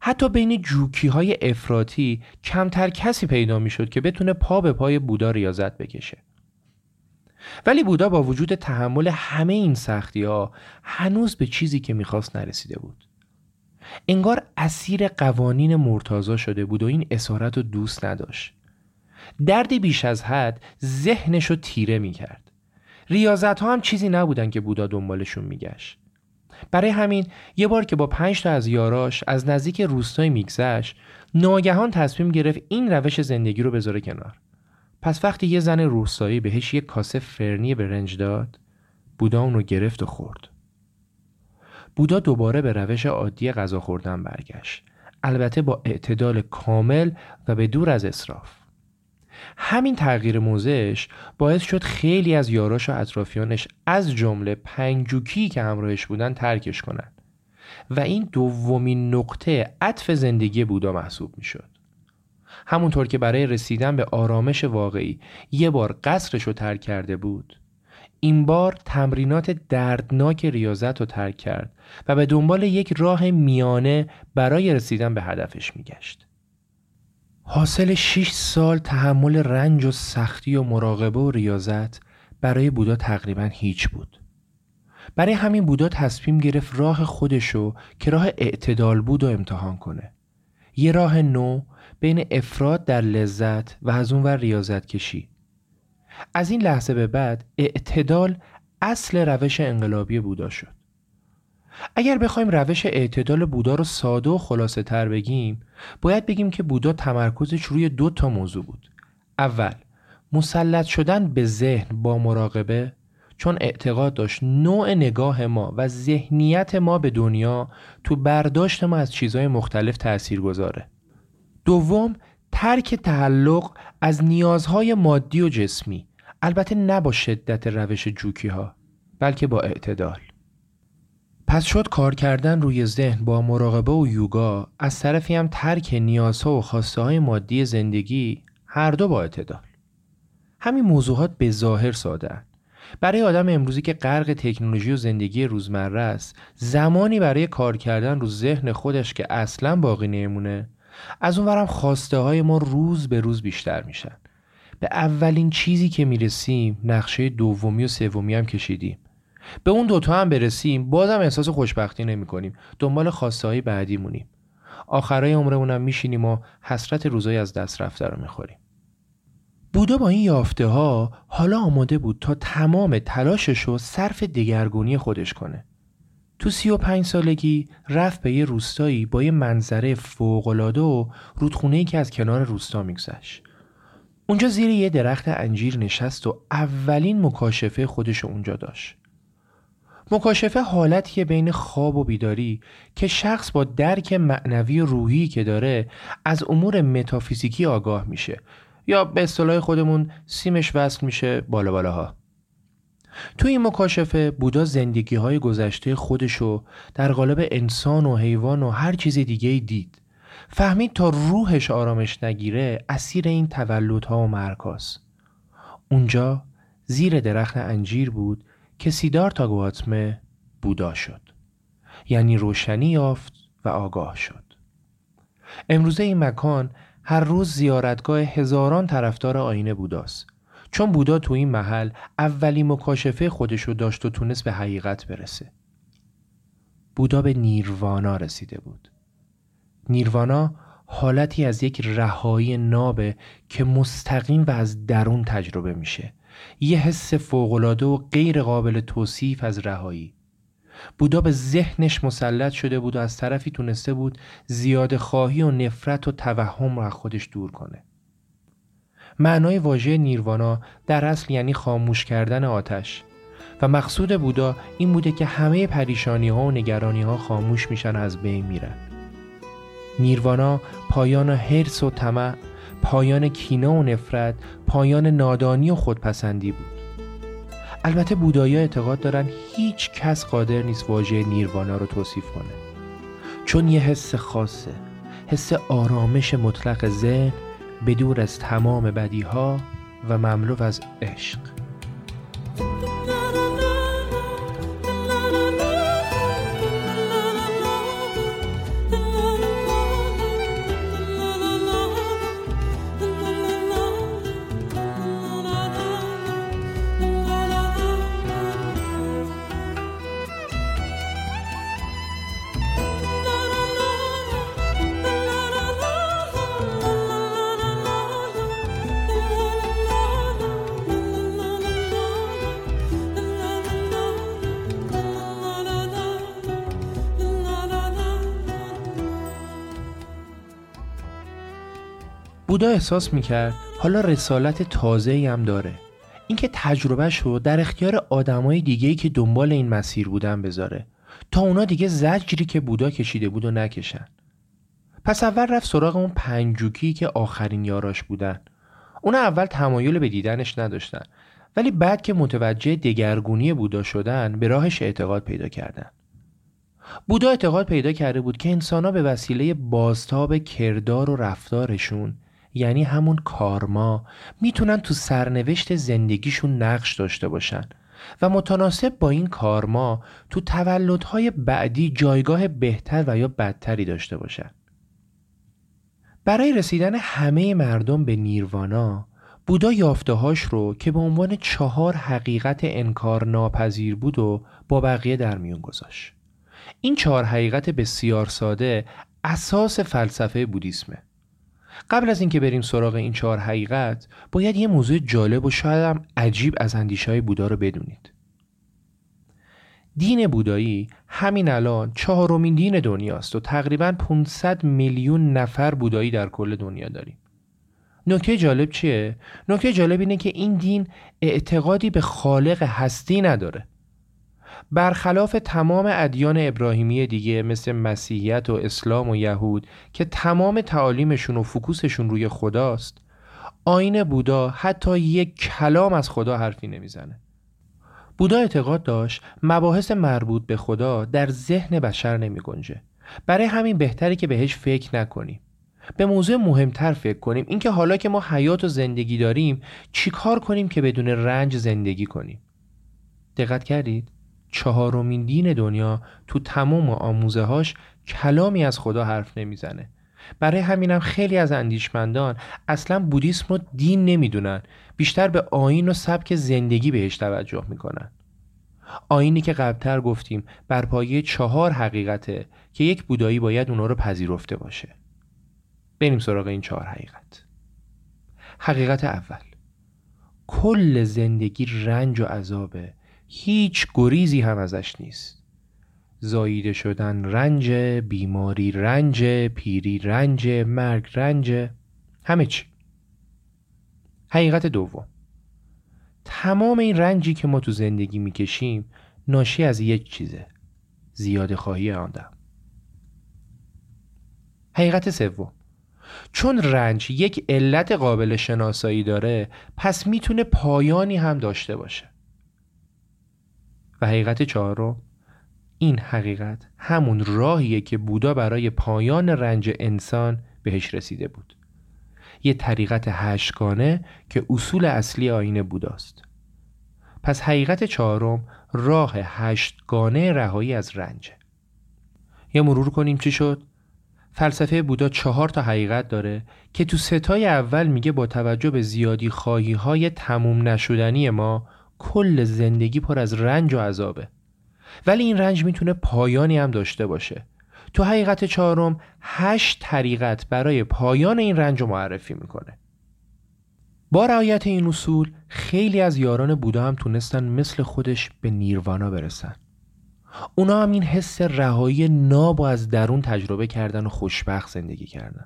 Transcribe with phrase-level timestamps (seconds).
[0.00, 5.30] حتی بین جوکی های افراتی کمتر کسی پیدا می‌شد که بتونه پا به پای بودا
[5.30, 6.18] ریاضت بکشه.
[7.66, 12.78] ولی بودا با وجود تحمل همه این سختی ها هنوز به چیزی که می‌خواست نرسیده
[12.78, 13.04] بود.
[14.08, 18.54] انگار اسیر قوانین مرتازا شده بود و این اسارت رو دوست نداشت.
[19.46, 22.50] دردی بیش از حد ذهنش رو تیره می‌کرد.
[23.10, 25.98] ریاضت ها هم چیزی نبودن که بودا دنبالشون میگشت.
[26.70, 27.26] برای همین
[27.56, 30.96] یه بار که با پنج تا از یاراش از نزدیک روستای میگذشت
[31.34, 34.36] ناگهان تصمیم گرفت این روش زندگی رو بذاره کنار.
[35.02, 38.58] پس وقتی یه زن روستایی بهش یه کاسه فرنی برنج داد
[39.18, 40.48] بودا اون رو گرفت و خورد.
[41.96, 44.84] بودا دوباره به روش عادی غذا خوردن برگشت.
[45.22, 47.10] البته با اعتدال کامل
[47.48, 48.60] و به دور از اصراف
[49.56, 51.08] همین تغییر موزش
[51.38, 57.22] باعث شد خیلی از یاراش و اطرافیانش از جمله پنجوکی که همراهش بودن ترکش کنند
[57.90, 61.69] و این دومین نقطه عطف زندگی بودا محسوب می شد.
[62.66, 65.20] همونطور که برای رسیدن به آرامش واقعی
[65.50, 67.60] یه بار قصرش رو ترک کرده بود
[68.20, 71.72] این بار تمرینات دردناک ریاضت رو ترک کرد
[72.08, 76.26] و به دنبال یک راه میانه برای رسیدن به هدفش میگشت.
[77.42, 82.00] حاصل 6 سال تحمل رنج و سختی و مراقبه و ریاضت
[82.40, 84.20] برای بودا تقریبا هیچ بود.
[85.16, 90.12] برای همین بودا تصمیم گرفت راه خودشو که راه اعتدال بود و امتحان کنه.
[90.76, 91.60] یه راه نو
[92.00, 95.28] بین افراد در لذت و از اون ور ریاضت کشی.
[96.34, 98.36] از این لحظه به بعد اعتدال
[98.82, 100.68] اصل روش انقلابی بودا شد.
[101.96, 105.60] اگر بخوایم روش اعتدال بودا رو ساده و خلاصه تر بگیم
[106.02, 108.90] باید بگیم که بودا تمرکزش روی دو تا موضوع بود.
[109.38, 109.74] اول
[110.32, 112.92] مسلط شدن به ذهن با مراقبه
[113.36, 117.68] چون اعتقاد داشت نوع نگاه ما و ذهنیت ما به دنیا
[118.04, 120.86] تو برداشت ما از چیزهای مختلف تأثیر گذاره
[121.64, 122.16] دوم
[122.52, 123.70] ترک تعلق
[124.00, 126.06] از نیازهای مادی و جسمی.
[126.42, 128.74] البته نه با شدت روش جوکی ها
[129.18, 130.18] بلکه با اعتدال.
[131.46, 136.58] پس شد کار کردن روی ذهن با مراقبه و یوگا از طرفی هم ترک نیازها
[136.58, 139.62] و خواسته های مادی زندگی هر دو با اعتدال.
[140.60, 142.42] همین موضوعات به ظاهر ساده
[143.00, 148.26] برای آدم امروزی که غرق تکنولوژی و زندگی روزمره است زمانی برای کار کردن رو
[148.26, 150.68] ذهن خودش که اصلا باقی نمونه
[151.20, 154.16] از اونورم خواسته های ما روز به روز بیشتر میشن.
[154.80, 158.98] به اولین چیزی که می‌رسیم نقشه دومی و سومی هم کشیدیم.
[159.64, 164.26] به اون دوتا هم برسیم بازم احساس خوشبختی نمی کنیم دنبال خواسته های بعدی مونیم.
[164.86, 168.56] آخرای عمرمونم میشینیم و حسرت روزای از دست رفته رو می‌خوریم.
[169.72, 175.32] بودا با این یافته ها حالا آماده بود تا تمام تلاشش رو صرف دگرگونی خودش
[175.32, 175.64] کنه.
[176.40, 181.84] تو سی و پنج سالگی رفت به یه روستایی با یه منظره فوقلاده و رودخونه
[181.84, 183.42] که از کنار روستا میگذشت.
[184.26, 188.96] اونجا زیر یه درخت انجیر نشست و اولین مکاشفه خودش اونجا داشت.
[190.10, 192.60] مکاشفه حالتیه بین خواب و بیداری
[192.96, 195.88] که شخص با درک معنوی و روحی که داره
[196.24, 198.40] از امور متافیزیکی آگاه میشه
[198.86, 202.19] یا به اصطلاح خودمون سیمش وصل میشه بالا بالاها.
[203.38, 208.92] تو این مکاشفه بودا زندگی های گذشته خودشو در قالب انسان و حیوان و هر
[208.92, 210.02] چیز دیگه دید.
[210.48, 215.00] فهمید تا روحش آرامش نگیره اسیر این تولدها و مرکاست
[215.90, 216.42] اونجا
[216.86, 218.44] زیر درخت انجیر بود
[218.78, 220.20] که سیدار تا گواتمه
[220.62, 221.20] بودا شد.
[222.08, 223.32] یعنی روشنی یافت
[223.64, 224.44] و آگاه شد.
[225.68, 226.70] امروزه این مکان
[227.02, 230.26] هر روز زیارتگاه هزاران طرفدار آینه بوداست
[230.70, 235.52] چون بودا تو این محل اولی مکاشفه خودشو داشت و تونست به حقیقت برسه.
[236.96, 238.90] بودا به نیروانا رسیده بود.
[239.88, 240.54] نیروانا
[240.86, 243.16] حالتی از یک رهایی نابه
[243.48, 246.12] که مستقیم و از درون تجربه میشه.
[246.60, 250.14] یه حس فوقالعاده و غیر قابل توصیف از رهایی.
[250.98, 256.08] بودا به ذهنش مسلط شده بود و از طرفی تونسته بود زیاد خواهی و نفرت
[256.08, 257.84] و توهم را خودش دور کنه.
[259.20, 263.02] معنای واژه نیروانا در اصل یعنی خاموش کردن آتش.
[263.62, 268.16] و مقصود بودا این بوده که همه پریشانی ها و نگرانی ها خاموش میشن از
[268.16, 268.74] بین میرن.
[269.98, 272.34] نیروانا پایان حرس و طمع
[272.82, 274.34] پایان کینه و نفرت
[274.66, 276.66] پایان نادانی و خودپسندی بود.
[277.84, 282.52] البته بودایی اعتقاد دارن هیچ کس قادر نیست واژه نیروانا رو توصیف کنه.
[283.44, 284.70] چون یه حس خاصه
[285.26, 287.32] حس آرامش مطلق ذهن
[287.86, 289.60] بدور از تمام بدیها
[290.08, 291.38] و مملو از عشق.
[332.50, 335.74] بودا احساس می‌کرد حالا رسالت تازه هم داره.
[336.26, 340.86] اینکه تجربهش رو در اختیار آدمای دیگه که دنبال این مسیر بودن بذاره.
[341.32, 344.04] تا اونا دیگه زجری که بودا کشیده بود و نکشن.
[345.04, 348.40] پس اول رفت سراغ اون پنجوکی که آخرین یاراش بودن.
[349.02, 351.02] اونا اول تمایل به دیدنش نداشتن.
[351.56, 355.90] ولی بعد که متوجه دگرگونی بودا شدن به راهش اعتقاد پیدا کردن.
[357.08, 362.14] بودا اعتقاد پیدا کرده بود که انسانها به وسیله بازتاب کردار و رفتارشون
[362.54, 364.06] یعنی همون کارما
[364.40, 367.64] می‌تونن تو سرنوشت زندگیشون نقش داشته باشن.
[368.22, 374.50] و متناسب با این کارما تو تولدهای بعدی جایگاه بهتر و یا بدتری داشته باشن.
[376.24, 379.06] برای رسیدن همه مردم به نیروانا
[379.46, 385.38] بودا یافتهاش رو که به عنوان چهار حقیقت انکار ناپذیر بود و با بقیه در
[385.38, 386.12] میون گذاشت.
[386.80, 388.84] این چهار حقیقت بسیار ساده
[389.24, 391.02] اساس فلسفه بودیسمه.
[391.90, 396.02] قبل از اینکه بریم سراغ این چهار حقیقت باید یه موضوع جالب و شاید هم
[396.16, 398.12] عجیب از اندیشه های بودا رو بدونید.
[399.96, 406.56] دین بودایی همین الان چهارمین دین دنیاست و تقریبا 500 میلیون نفر بودایی در کل
[406.56, 407.18] دنیا داریم.
[408.06, 409.16] نکته جالب چیه؟
[409.48, 410.86] نکته جالب اینه که این دین
[411.22, 413.66] اعتقادی به خالق هستی نداره.
[414.72, 421.42] برخلاف تمام ادیان ابراهیمی دیگه مثل مسیحیت و اسلام و یهود که تمام تعالیمشون و
[421.42, 422.98] فکوسشون روی خداست
[423.64, 427.20] آین بودا حتی یک کلام از خدا حرفی نمی‌زنه.
[428.18, 432.82] بودا اعتقاد داشت مباحث مربوط به خدا در ذهن بشر نمی گنجه.
[433.26, 435.40] برای همین بهتری که بهش فکر نکنیم.
[435.96, 437.44] به موضوع مهمتر فکر کنیم.
[437.48, 442.40] اینکه حالا که ما حیات و زندگی داریم چیکار کنیم که بدون رنج زندگی کنیم؟
[443.36, 444.08] دقت کردید؟
[444.50, 447.74] چهارمین دین دنیا تو تمام آموزه هاش
[448.06, 449.88] کلامی از خدا حرف نمی‌زنه.
[450.40, 452.36] برای همینم خیلی از اندیشمندان
[452.68, 454.62] اصلا بودیسم رو دین نمی‌دونن.
[454.96, 458.10] بیشتر به آین و سبک زندگی بهش توجه می‌کنن.
[459.08, 464.56] آینی که قبلتر گفتیم بر پایه چهار حقیقته که یک بودایی باید اونا رو پذیرفته
[464.56, 464.94] باشه.
[466.00, 467.44] بریم سراغ این چهار حقیقت.
[468.58, 469.36] حقیقت اول.
[470.46, 472.94] کل زندگی رنج و عذابه.
[473.32, 475.42] هیچ گریزی هم ازش نیست.
[476.20, 477.70] زاییده شدن رنج
[478.08, 481.68] بیماری رنج پیری رنج مرگ رنج
[482.24, 482.64] همه چی.
[484.28, 485.08] حقیقت دوم.
[486.24, 488.90] تمام این رنجی که ما تو زندگی می‌کشیم
[489.28, 490.46] ناشی از یک چیزه
[491.12, 492.30] زیاده خواهی آدم
[494.76, 495.52] حقیقت سوم.
[496.32, 502.09] چون رنج یک علت قابل شناسایی داره پس می‌تونه پایانی هم داشته باشه.
[504.00, 504.96] و حقیقت چهارم
[505.78, 511.56] این حقیقت همون راهیه که بودا برای پایان رنج انسان بهش رسیده بود.
[512.42, 516.22] یه طریقت هشتگانه که اصول اصلی آین بوداست.
[517.22, 521.32] پس حقیقت چهارم راه هشتگانه رهایی از رنجه.
[522.54, 523.62] یه مرور کنیم چی شد؟
[524.32, 529.30] فلسفه بودا چهار تا حقیقت داره که تو ستای اول میگه با توجه به زیادی
[529.30, 531.66] خواهی های تموم نشدنی ما
[532.00, 534.28] کل زندگی پر از رنج و عذابه.
[535.06, 537.44] ولی این رنج می‌تونه پایانی هم داشته باشه.
[537.94, 542.78] تو حقیقت چهارم هشت طریقت برای پایان این رنج رو معرفی می‌کنه.
[544.10, 549.54] با رعایت این اصول خیلی از یاران بودا هم تونستن مثل خودش به نیروانا برسن.
[550.54, 555.44] اونا هم این حس رهایی ناب و از درون تجربه کردن و خوشبخت زندگی کردن.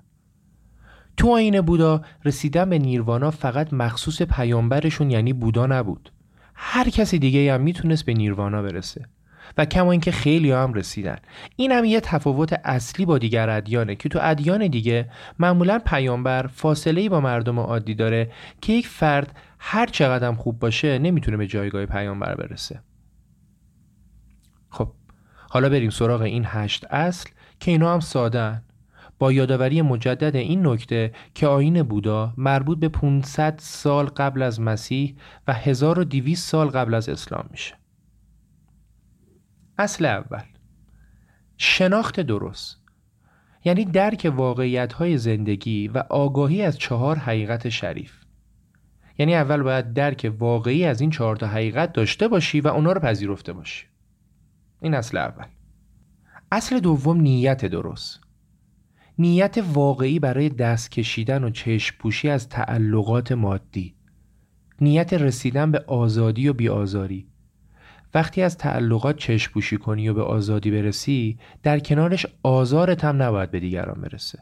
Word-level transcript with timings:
تو 1.16 1.30
آین 1.30 1.60
بودا 1.60 2.02
رسیدن 2.24 2.70
به 2.70 2.78
نیروانا 2.78 3.30
فقط 3.30 3.72
مخصوص 3.72 4.22
پیامبرشون 4.22 5.10
یعنی 5.10 5.32
بودا 5.32 5.66
نبود. 5.66 6.12
هر 6.54 6.88
کسی 6.88 7.18
دیگه 7.18 7.54
هم 7.54 7.60
می‌تونست 7.60 8.04
به 8.04 8.14
نیروانا 8.14 8.62
برسه. 8.62 9.06
و 9.58 9.64
کما 9.64 9.92
اینکه 9.92 10.12
خیلی 10.12 10.50
هم 10.50 10.74
رسیدن. 10.74 11.16
این 11.56 11.72
هم 11.72 11.84
یه 11.84 12.00
تفاوت 12.00 12.60
اصلی 12.64 13.06
با 13.06 13.18
دیگر 13.18 13.50
ادیانه 13.50 13.94
که 13.94 14.08
تو 14.08 14.18
ادیان 14.22 14.66
دیگه 14.66 15.10
معمولا 15.38 15.78
پیامبر 15.78 16.46
فاصله 16.46 17.00
ای 17.00 17.08
با 17.08 17.20
مردم 17.20 17.60
عادی 17.60 17.94
داره 17.94 18.30
که 18.60 18.72
یک 18.72 18.86
فرد 18.86 19.36
هر 19.58 19.86
چقدر 19.86 20.32
خوب 20.32 20.58
باشه 20.58 20.98
نمی‌تونه 20.98 21.36
به 21.36 21.46
جایگاه 21.46 21.86
پیامبر 21.86 22.34
برسه. 22.34 22.80
خب 24.70 24.92
حالا 25.50 25.68
بریم 25.68 25.90
سراغ 25.90 26.20
این 26.20 26.44
هشت 26.46 26.84
اصل 26.90 27.30
که 27.60 27.70
اینا 27.70 27.94
هم 27.94 28.00
سادن 28.00 28.62
با 29.24 29.32
یادآوری 29.32 29.82
مجدد 29.82 30.36
این 30.36 30.66
نکته 30.66 31.12
که 31.34 31.46
آین 31.46 31.82
بودا 31.82 32.34
مربوط 32.36 32.78
به 32.78 32.88
500 32.88 33.54
سال 33.58 34.06
قبل 34.06 34.42
از 34.42 34.60
مسیح 34.60 35.16
و 35.48 35.52
1200 35.52 36.48
سال 36.48 36.68
قبل 36.68 36.94
از 36.94 37.08
اسلام 37.08 37.46
میشه. 37.50 37.74
اصل 39.78 40.06
اول. 40.06 40.42
شناخت 41.56 42.20
درست. 42.20 42.80
یعنی 43.64 43.84
درک 43.84 44.32
واقعیت 44.36 44.92
های 44.92 45.18
زندگی 45.18 45.88
و 45.88 45.98
آگاهی 45.98 46.62
از 46.62 46.78
چهار 46.78 47.18
حقیقت 47.18 47.68
شریف. 47.68 48.12
یعنی 49.18 49.34
اول 49.34 49.62
باید 49.62 49.92
درک 49.92 50.32
واقعی 50.38 50.84
از 50.84 51.00
این 51.00 51.10
چهار 51.10 51.36
تا 51.36 51.46
حقیقت 51.46 51.92
داشته 51.92 52.28
باشی 52.28 52.60
و 52.60 52.68
اونا 52.68 52.92
رو 52.92 53.00
پذیرفته 53.00 53.52
باشی. 53.52 53.86
این 54.80 54.94
اصل 54.94 55.16
اول. 55.16 55.46
اصل 56.52 56.80
دوم 56.80 57.20
نیت 57.20 57.64
درست. 57.64 58.23
نیت 59.18 59.64
واقعی 59.72 60.18
برای 60.18 60.48
دست 60.48 60.90
کشیدن 60.90 61.44
و 61.44 61.50
چشم 61.50 61.96
پوشی 61.98 62.28
از 62.28 62.48
تعلقات 62.48 63.32
مادی. 63.32 63.94
نیت 64.80 65.12
رسیدن 65.12 65.70
به 65.70 65.84
آزادی 65.86 66.48
و 66.48 66.52
بیآزاری. 66.52 67.28
وقتی 68.14 68.42
از 68.42 68.58
تعلقات 68.58 69.16
چشم 69.16 69.52
پوشی 69.52 69.76
کنی 69.76 70.08
و 70.08 70.14
به 70.14 70.22
آزادی 70.22 70.70
برسی 70.70 71.38
در 71.62 71.78
کنارش 71.78 72.26
آزارت 72.42 73.04
هم 73.04 73.22
نباید 73.22 73.50
به 73.50 73.60
دیگران 73.60 74.00
برسه. 74.00 74.38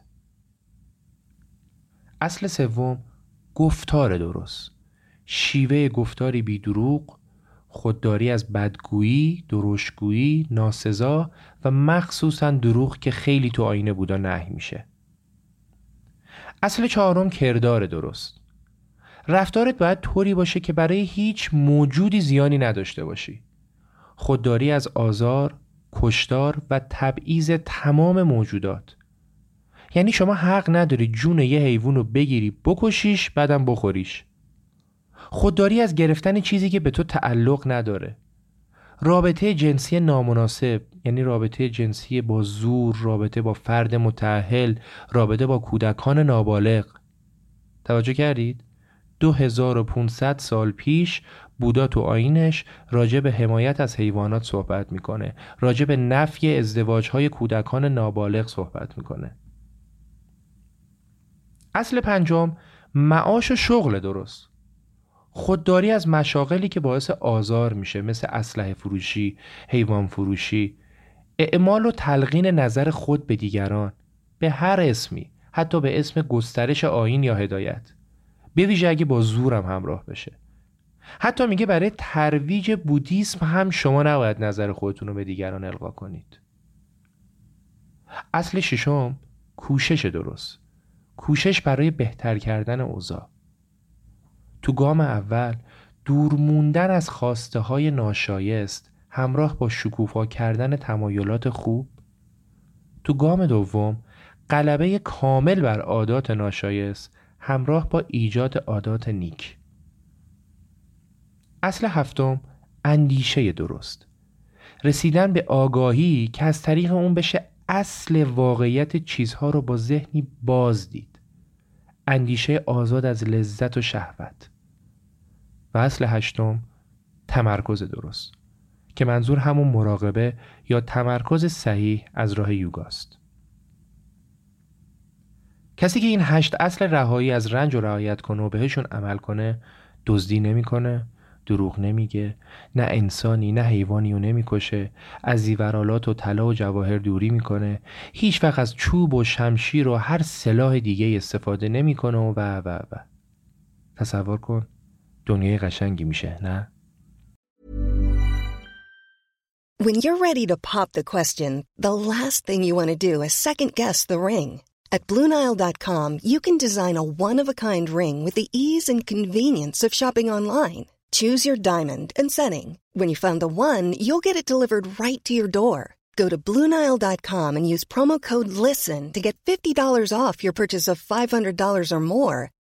اصل 2.21 2.47
سوم 2.47 2.99
گفتار 3.55 4.19
درست. 4.19 4.71
شیوه 5.25 5.89
گفتاری 5.89 6.43
بی 6.43 6.59
دروغ 6.59 7.19
خودداری 7.75 8.31
از 8.31 8.53
بدگویی، 8.53 9.45
درشتگویی، 9.49 10.47
ناسزا 10.51 11.31
و 11.65 11.71
مخصوصا 11.71 12.51
دروغ 12.51 12.99
که 12.99 13.11
خیلی 13.11 13.51
تو 13.51 13.65
آینه 13.65 13.93
بودا 13.93 14.17
نهی 14.17 14.51
میشه. 14.51 14.85
اصل 16.63 16.87
چهارم 16.87 17.31
کردار 17.31 17.87
درست. 17.87 18.41
رفتارت 19.29 19.79
باید 19.79 20.01
طوری 20.01 20.35
باشه 20.35 20.61
که 20.61 20.73
برای 20.73 21.01
هیچ 21.01 21.51
موجودی 21.53 22.21
زیانی 22.21 22.59
نداشته 22.59 23.05
باشی. 23.05 23.43
خودداری 24.17 24.71
از 24.71 24.89
آزار، 24.89 25.55
کشتار 25.93 26.63
و 26.71 26.81
تبعیض 26.91 27.51
تمام 27.51 28.23
موجودات. 28.23 28.97
یعنی 29.95 30.13
شما 30.13 30.35
حق 30.35 30.77
نداری 30.77 31.07
جون 31.09 31.39
یه 31.39 31.59
حیوان 31.59 31.95
رو 31.95 32.05
بگیری 32.05 32.51
بکشیش 32.65 33.31
بعدم 33.31 33.65
بخوریش. 33.65 34.25
خودداری 35.35 35.81
از 35.81 35.95
گرفتن 35.95 36.41
چیزی 36.41 36.71
که 36.71 36.81
به 36.81 36.91
تو 36.91 37.03
تعلق 37.03 37.63
نداره. 37.67 38.17
رابطه 39.01 39.55
جنسی 39.55 40.01
نامناسب 40.01 40.83
یعنی 41.05 41.23
رابطه 41.23 41.69
جنسی 41.69 42.21
با 42.21 42.43
زور 42.43 42.97
رابطه 43.03 43.43
با 43.43 43.53
فرد 43.53 43.95
متعهل 43.95 44.75
رابطه 45.13 45.47
با 45.47 45.59
کودکان 45.59 46.19
نابالغ. 46.19 46.87
توجه 47.85 48.15
کردید؟ 48.15 48.65
2500 49.21 50.39
سال 50.39 50.71
پیش 50.71 51.23
بودا 51.59 51.87
تو 51.87 52.01
آینش 52.01 52.65
راجع 52.91 53.21
به 53.21 53.33
حمایت 53.33 53.81
از 53.81 53.97
حیوانات 53.97 54.43
صحبت 54.43 54.93
می‌کنه. 54.93 55.35
راجع 55.61 55.85
به 55.85 55.97
نفی 55.97 56.57
ازدواج 56.57 57.11
های 57.11 57.29
کودکان 57.29 57.85
نابالغ 57.85 58.47
صحبت 58.47 58.99
می‌کنه. 58.99 59.37
اصل 61.75 62.01
پنجم 62.01 62.57
معاش 62.95 63.51
و 63.51 63.57
شغل 63.57 64.01
درست. 64.01 64.52
خودداری 65.35 65.91
از 65.91 66.09
مشاغلی 66.09 66.69
که 66.69 66.81
باعث 66.81 67.11
آزار 67.11 67.73
میشه 67.73 68.03
مثل 68.03 68.27
اسلحه 68.31 68.75
فروشی، 68.75 69.37
حیوان 69.69 70.07
فروشی، 70.07 70.77
اعمال 71.39 71.87
و 71.87 71.91
تلقین 71.91 72.47
نظر 72.47 72.91
خود 72.91 73.27
به 73.27 73.37
دیگران 73.37 73.93
به 74.39 74.51
هر 74.51 74.81
اسمی 74.81 75.31
حتی 75.53 75.81
به 75.81 75.99
اسم 75.99 76.23
گسترش 76.23 76.85
آین 76.85 77.23
یا 77.23 77.35
هدایت. 77.35 77.93
به 78.55 78.67
ویژه 78.67 78.89
اگه 78.89 79.05
با 79.05 79.21
زورم 79.21 79.67
همراه 79.67 80.07
بشه. 80.07 80.39
حتی 81.21 81.47
میگه 81.47 81.67
برای 81.67 81.93
ترویج 81.99 82.77
بودیسم 82.85 83.47
هم 83.47 83.71
شما 83.71 84.03
نباید 84.03 84.45
نظر 84.45 84.73
خودتون 84.73 85.09
رو 85.09 85.15
به 85.15 85.25
دیگران 85.25 85.65
القا 85.65 85.91
کنید. 85.91 86.41
اصل 88.35 88.61
ششم 88.61 89.17
کوشش 89.57 90.07
درست. 90.07 90.59
کوشش 91.17 91.61
برای 91.61 91.91
بهتر 91.91 92.39
کردن 92.39 92.81
اوضاع. 92.81 93.32
تو 94.63 94.73
گام 94.73 95.01
اول 95.01 95.55
دور 96.05 96.35
موندن 96.35 96.91
از 96.91 97.11
خواسته 97.11 97.61
های 97.61 97.91
ناشایست 97.91 98.91
همراه 99.11 99.59
با 99.59 99.69
شکوفا 99.69 100.27
کردن 100.27 100.77
تمایلات 100.77 101.49
خوب. 101.49 101.89
تو 103.05 103.15
گام 103.15 103.47
دوم 103.47 103.97
غلبه 104.51 104.99
کامل 104.99 105.61
بر 105.61 105.81
عادات 105.81 106.31
ناشایست 106.31 107.17
همراه 107.39 107.89
با 107.89 108.05
ایجاد 108.09 108.65
عادات 108.67 109.09
نیک. 109.09 109.57
اصل 111.63 111.87
هفتم 111.87 112.41
اندیشه 112.85 113.53
درست. 113.53 114.07
رسیدن 114.85 115.33
به 115.33 115.45
آگاهی 115.49 116.29
که 116.29 116.45
از 116.45 116.63
طریق 116.63 116.93
اون 116.93 117.15
بشه 117.15 117.45
اصل 117.69 118.25
واقعیت 118.25 119.05
چیزها 119.05 119.51
رو 119.51 119.63
با 119.63 119.77
ذهنی 119.77 120.27
باز 120.43 120.91
دید. 120.91 121.19
اندیشه 122.07 122.63
آزاد 122.67 123.05
از 123.05 123.25
لذت 123.25 123.77
و 123.77 123.83
شهوت. 123.83 124.52
و 125.75 125.79
اصل 125.79 126.05
هشتم 126.05 126.63
تمرکز 127.29 127.83
درست 127.83 128.33
که 128.97 129.05
منظور 129.05 129.39
همون 129.39 129.69
مراقبه 129.69 130.35
یا 130.69 130.81
تمرکز 130.81 131.47
صحیح 131.47 132.05
از 132.15 132.33
راه 132.33 132.55
یوگاست 132.55 133.19
کسی 135.77 136.01
که 136.01 136.07
این 136.07 136.21
هشت 136.23 136.55
اصل 136.61 136.85
رهایی 136.85 137.31
از 137.31 137.55
رنج 137.55 137.75
و 137.75 137.81
رعایت 137.81 138.21
کنه 138.21 138.43
و 138.43 138.49
بهشون 138.49 138.85
عمل 138.85 139.17
کنه 139.17 139.59
دزدی 140.07 140.41
نمی‌کنه 140.41 141.07
دروغ 141.47 141.81
نمیگه 141.81 142.37
نه 142.75 142.83
انسانی 142.83 143.53
نه 143.53 143.63
حیوانی 143.63 144.13
رو 144.13 144.19
نمی‌کشه 144.19 144.91
از 145.25 145.41
زیورالات 145.41 146.09
و 146.09 146.15
طلا 146.15 146.47
و 146.47 146.55
جواهر 146.55 146.99
دوری 146.99 147.31
می‌کنه 147.31 147.81
هیچ 148.13 148.45
وقت 148.45 148.59
از 148.59 148.75
چوب 148.75 149.15
و 149.15 149.25
شمشیر 149.25 149.89
و 149.89 149.95
هر 149.95 150.23
سلاح 150.23 150.79
دیگه 150.79 151.17
استفاده 151.17 151.69
نمی‌کنه 151.69 152.19
و 152.19 152.33
و 152.37 152.63
و 152.65 152.79
و. 152.93 152.97
تصور 153.97 154.37
کن 154.37 154.67
دنیای 155.26 155.58
قشنگی 155.58 156.04
میشه 156.04 156.40
نه 156.42 156.72
When 159.80 159.96
you're 160.02 160.18
ready 160.18 160.46
to 160.48 160.58
pop 160.58 160.94
the 160.94 161.04
question, 161.04 161.52
the 161.78 161.94
last 161.94 162.48
thing 162.48 162.64
you 162.64 162.74
want 162.76 162.90
to 162.90 163.08
do 163.12 163.22
is 163.22 163.34
second 163.34 163.76
guess 163.76 164.06
the 164.06 164.20
ring. 164.20 164.62
At 164.92 165.06
BlueNile.com, 165.06 166.20
you 166.24 166.40
can 166.40 166.58
design 166.58 166.98
a 166.98 167.04
one-of-a-kind 167.04 167.90
ring 167.90 168.26
with 168.26 168.36
the 168.36 168.50
ease 168.52 168.90
and 168.90 169.06
convenience 169.06 169.84
of 169.84 169.94
shopping 169.94 170.32
online. 170.32 170.88
Choose 171.12 171.46
your 171.46 171.56
diamond 171.56 172.12
and 172.16 172.32
setting. 172.32 172.80
When 172.94 173.08
you 173.08 173.16
find 173.16 173.40
the 173.40 173.48
one, 173.48 173.94
you'll 173.94 174.28
get 174.28 174.36
it 174.36 174.46
delivered 174.46 175.00
right 175.00 175.24
to 175.26 175.34
your 175.34 175.48
door. 175.48 175.96
Go 176.16 176.28
to 176.30 176.38
Bluenile.com 176.38 177.56
and 177.56 177.70
use 177.70 177.84
promo 177.84 178.20
code 178.20 178.48
LISTEN 178.48 179.14
to 179.14 179.22
get 179.22 179.38
$50 179.46 180.12
off 180.12 180.44
your 180.44 180.54
purchase 180.54 180.88
of 180.88 181.00
$500 181.00 181.92
or 181.92 182.00
more. 182.00 182.52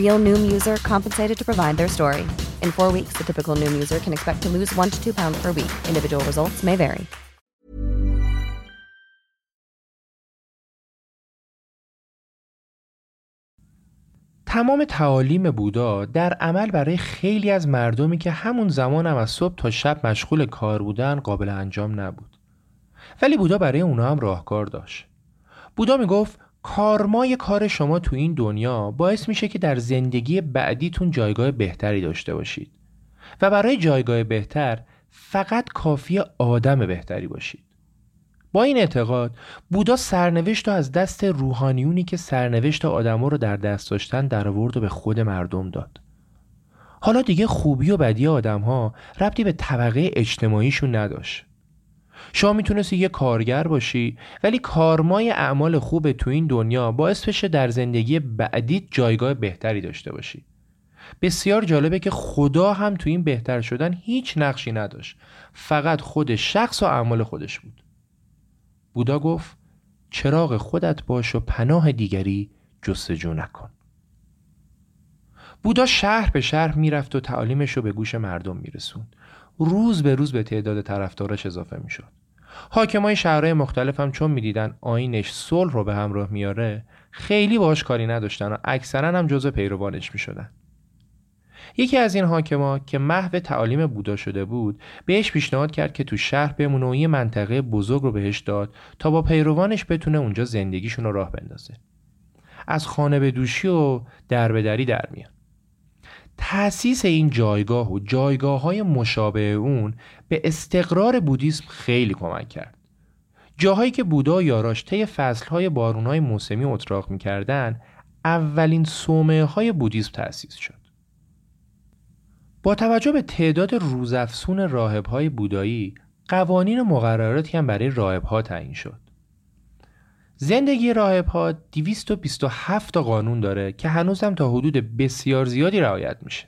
Real 0.00 0.18
Noom 0.26 0.42
user 0.56 0.76
compensated 0.92 1.36
to 1.40 1.44
provide 1.50 1.76
their 1.80 1.92
story. 1.98 2.24
In 2.64 2.70
four 2.78 2.90
weeks, 2.96 3.12
the 3.18 3.24
typical 3.30 3.54
Noom 3.60 3.72
user 3.82 3.98
can 4.04 4.12
expect 4.16 4.38
to 4.44 4.48
lose 4.56 4.70
one 4.82 4.90
to 4.94 4.98
two 5.04 5.14
pounds 5.20 5.38
per 5.42 5.50
week. 5.60 5.72
Individual 5.90 6.22
results 6.30 6.62
may 6.68 6.76
vary. 6.76 7.06
تمام 14.46 14.84
تعالیم 14.84 15.50
بودا 15.50 16.04
در 16.04 16.32
عمل 16.32 16.70
برای 16.70 16.96
خیلی 16.96 17.50
از 17.50 17.68
مردمی 17.68 18.18
که 18.18 18.30
همون 18.30 18.68
زمان 18.68 19.06
هم 19.06 19.16
از 19.16 19.30
صبح 19.30 19.54
تا 19.54 19.70
شب 19.70 20.06
مشغول 20.06 20.46
کار 20.46 20.82
بودن 20.82 21.20
قابل 21.20 21.48
انجام 21.48 22.00
نبود. 22.00 22.38
ولی 23.22 23.36
بودا 23.36 23.58
برای 23.58 23.80
اونا 23.80 24.10
هم 24.10 24.18
راهکار 24.18 24.66
داشت. 24.66 25.06
بودا 25.76 25.96
می‌گفت 25.96 26.38
کارمای 26.64 27.36
کار 27.36 27.68
شما 27.68 27.98
تو 27.98 28.16
این 28.16 28.34
دنیا 28.34 28.90
باعث 28.90 29.28
میشه 29.28 29.48
که 29.48 29.58
در 29.58 29.76
زندگی 29.76 30.40
بعدیتون 30.40 31.10
جایگاه 31.10 31.50
بهتری 31.50 32.00
داشته 32.00 32.34
باشید 32.34 32.70
و 33.42 33.50
برای 33.50 33.76
جایگاه 33.76 34.24
بهتر 34.24 34.82
فقط 35.10 35.68
کافی 35.74 36.22
آدم 36.38 36.86
بهتری 36.86 37.26
باشید. 37.26 37.64
با 38.52 38.62
این 38.62 38.76
اعتقاد 38.76 39.36
بودا 39.70 39.96
سرنوشت 39.96 40.68
رو 40.68 40.74
از 40.74 40.92
دست 40.92 41.24
روحانیونی 41.24 42.04
که 42.04 42.16
سرنوشت 42.16 42.84
آدما 42.84 43.28
رو 43.28 43.38
در 43.38 43.56
دست 43.56 43.90
داشتن 43.90 44.26
در 44.26 44.48
آورد 44.48 44.76
و 44.76 44.80
به 44.80 44.88
خود 44.88 45.20
مردم 45.20 45.70
داد. 45.70 46.00
حالا 47.00 47.22
دیگه 47.22 47.46
خوبی 47.46 47.90
و 47.90 47.96
بدی 47.96 48.26
آدم 48.26 48.60
ها 48.60 48.94
ربطی 49.20 49.44
به 49.44 49.52
طبقه 49.52 50.10
اجتماعیشون 50.12 50.96
نداشت. 50.96 51.44
شما 52.32 52.52
می‌تونستی 52.52 52.96
یه 52.96 53.08
کارگر 53.08 53.68
باشی 53.68 54.18
ولی 54.42 54.58
کارمای 54.58 55.30
اعمال 55.30 55.78
خوب 55.78 56.12
تو 56.12 56.30
این 56.30 56.46
دنیا 56.46 56.92
باعث 56.92 57.28
بشه 57.28 57.48
در 57.48 57.68
زندگی 57.68 58.18
بعدیت 58.18 58.82
جایگاه 58.90 59.34
بهتری 59.34 59.80
داشته 59.80 60.12
باشی. 60.12 60.44
بسیار 61.22 61.64
جالبه 61.64 61.98
که 61.98 62.10
خدا 62.10 62.72
هم 62.72 62.94
تو 62.94 63.10
این 63.10 63.22
بهتر 63.22 63.60
شدن 63.60 63.98
هیچ 64.02 64.34
نقشی 64.36 64.72
نداشت. 64.72 65.16
فقط 65.52 66.00
خود 66.00 66.34
شخص 66.34 66.82
و 66.82 66.86
اعمال 66.86 67.22
خودش 67.22 67.60
بود. 67.60 67.82
بودا 68.94 69.18
گفت 69.18 69.56
چراغ 70.10 70.56
خودت 70.56 71.02
باش 71.02 71.34
و 71.34 71.40
پناه 71.40 71.92
دیگری 71.92 72.50
جستجو 72.82 73.34
نکن 73.34 73.70
بودا 75.62 75.86
شهر 75.86 76.30
به 76.30 76.40
شهر 76.40 76.74
می‌رفت 76.74 77.14
و 77.14 77.20
تعالیمش 77.20 77.72
رو 77.72 77.82
به 77.82 77.92
گوش 77.92 78.14
مردم 78.14 78.56
میرسوند 78.56 79.16
روز 79.58 80.02
به 80.02 80.14
روز 80.14 80.32
به 80.32 80.42
تعداد 80.42 80.80
طرفداراش 80.80 81.46
اضافه 81.46 81.80
می‌شد. 81.84 82.08
حاکمای 82.70 83.16
شهرهای 83.16 83.52
مختلف 83.52 84.00
هم 84.00 84.12
چون 84.12 84.30
می‌دیدن 84.30 84.74
آینش 84.80 85.32
صلح 85.32 85.72
رو 85.72 85.84
به 85.84 85.94
همراه 85.94 86.30
میاره 86.30 86.84
خیلی 87.10 87.58
باش 87.58 87.84
کاری 87.84 88.06
نداشتن 88.06 88.52
و 88.52 88.56
اکثرا 88.64 89.18
هم 89.18 89.26
جزء 89.26 89.50
پیروانش 89.50 90.12
می‌شدن. 90.12 90.50
یکی 91.76 91.96
از 91.96 92.14
این 92.14 92.24
حاکما 92.24 92.78
که 92.78 92.98
محو 92.98 93.38
تعالیم 93.38 93.86
بودا 93.86 94.16
شده 94.16 94.44
بود 94.44 94.80
بهش 95.06 95.32
پیشنهاد 95.32 95.70
کرد 95.70 95.92
که 95.92 96.04
تو 96.04 96.16
شهر 96.16 96.52
بمونه 96.52 96.86
و 96.86 96.94
یه 96.94 97.06
منطقه 97.06 97.62
بزرگ 97.62 98.02
رو 98.02 98.12
بهش 98.12 98.40
داد 98.40 98.74
تا 98.98 99.10
با 99.10 99.22
پیروانش 99.22 99.84
بتونه 99.88 100.18
اونجا 100.18 100.44
زندگیشون 100.44 101.04
رو 101.04 101.12
راه 101.12 101.32
بندازه. 101.32 101.74
از 102.66 102.86
خانه 102.86 103.18
به 103.18 103.30
دوشی 103.30 103.68
و 103.68 104.00
در 104.28 104.52
به 104.52 104.62
دری 104.62 104.84
در 104.84 105.08
میان 105.10 105.30
تأسیس 106.38 107.04
این 107.04 107.30
جایگاه 107.30 107.92
و 107.92 107.98
جایگاه 107.98 108.60
های 108.60 108.82
مشابه 108.82 109.40
اون 109.40 109.94
به 110.28 110.40
استقرار 110.44 111.20
بودیسم 111.20 111.64
خیلی 111.68 112.14
کمک 112.14 112.48
کرد. 112.48 112.76
جاهایی 113.58 113.90
که 113.90 114.04
بودا 114.04 114.36
و 114.36 114.42
یاراش 114.42 114.84
طی 114.84 115.06
فصلهای 115.06 115.68
بارونهای 115.68 116.20
موسمی 116.20 116.64
اتراق 116.64 117.10
می‌کردن 117.10 117.80
اولین 118.24 118.84
صومعه 118.84 119.44
های 119.44 119.72
بودیسم 119.72 120.10
تأسیس 120.12 120.54
شد. 120.54 120.84
با 122.62 122.74
توجه 122.74 123.12
به 123.12 123.22
تعداد 123.22 123.74
روزافسون 123.74 124.68
راهبهای 124.68 125.28
بودایی 125.28 125.94
قوانین 126.28 126.82
مقرراتی 126.82 127.58
هم 127.58 127.66
برای 127.66 127.90
راهبها 127.90 128.42
تعیین 128.42 128.74
شد. 128.74 129.03
زندگی 130.36 130.92
راهبها 130.92 131.52
227 131.52 132.94
تا 132.94 133.02
قانون 133.02 133.40
داره 133.40 133.72
که 133.72 133.88
هنوز 133.88 134.24
هم 134.24 134.34
تا 134.34 134.50
حدود 134.50 134.96
بسیار 134.96 135.44
زیادی 135.44 135.80
رعایت 135.80 136.16
میشه. 136.22 136.46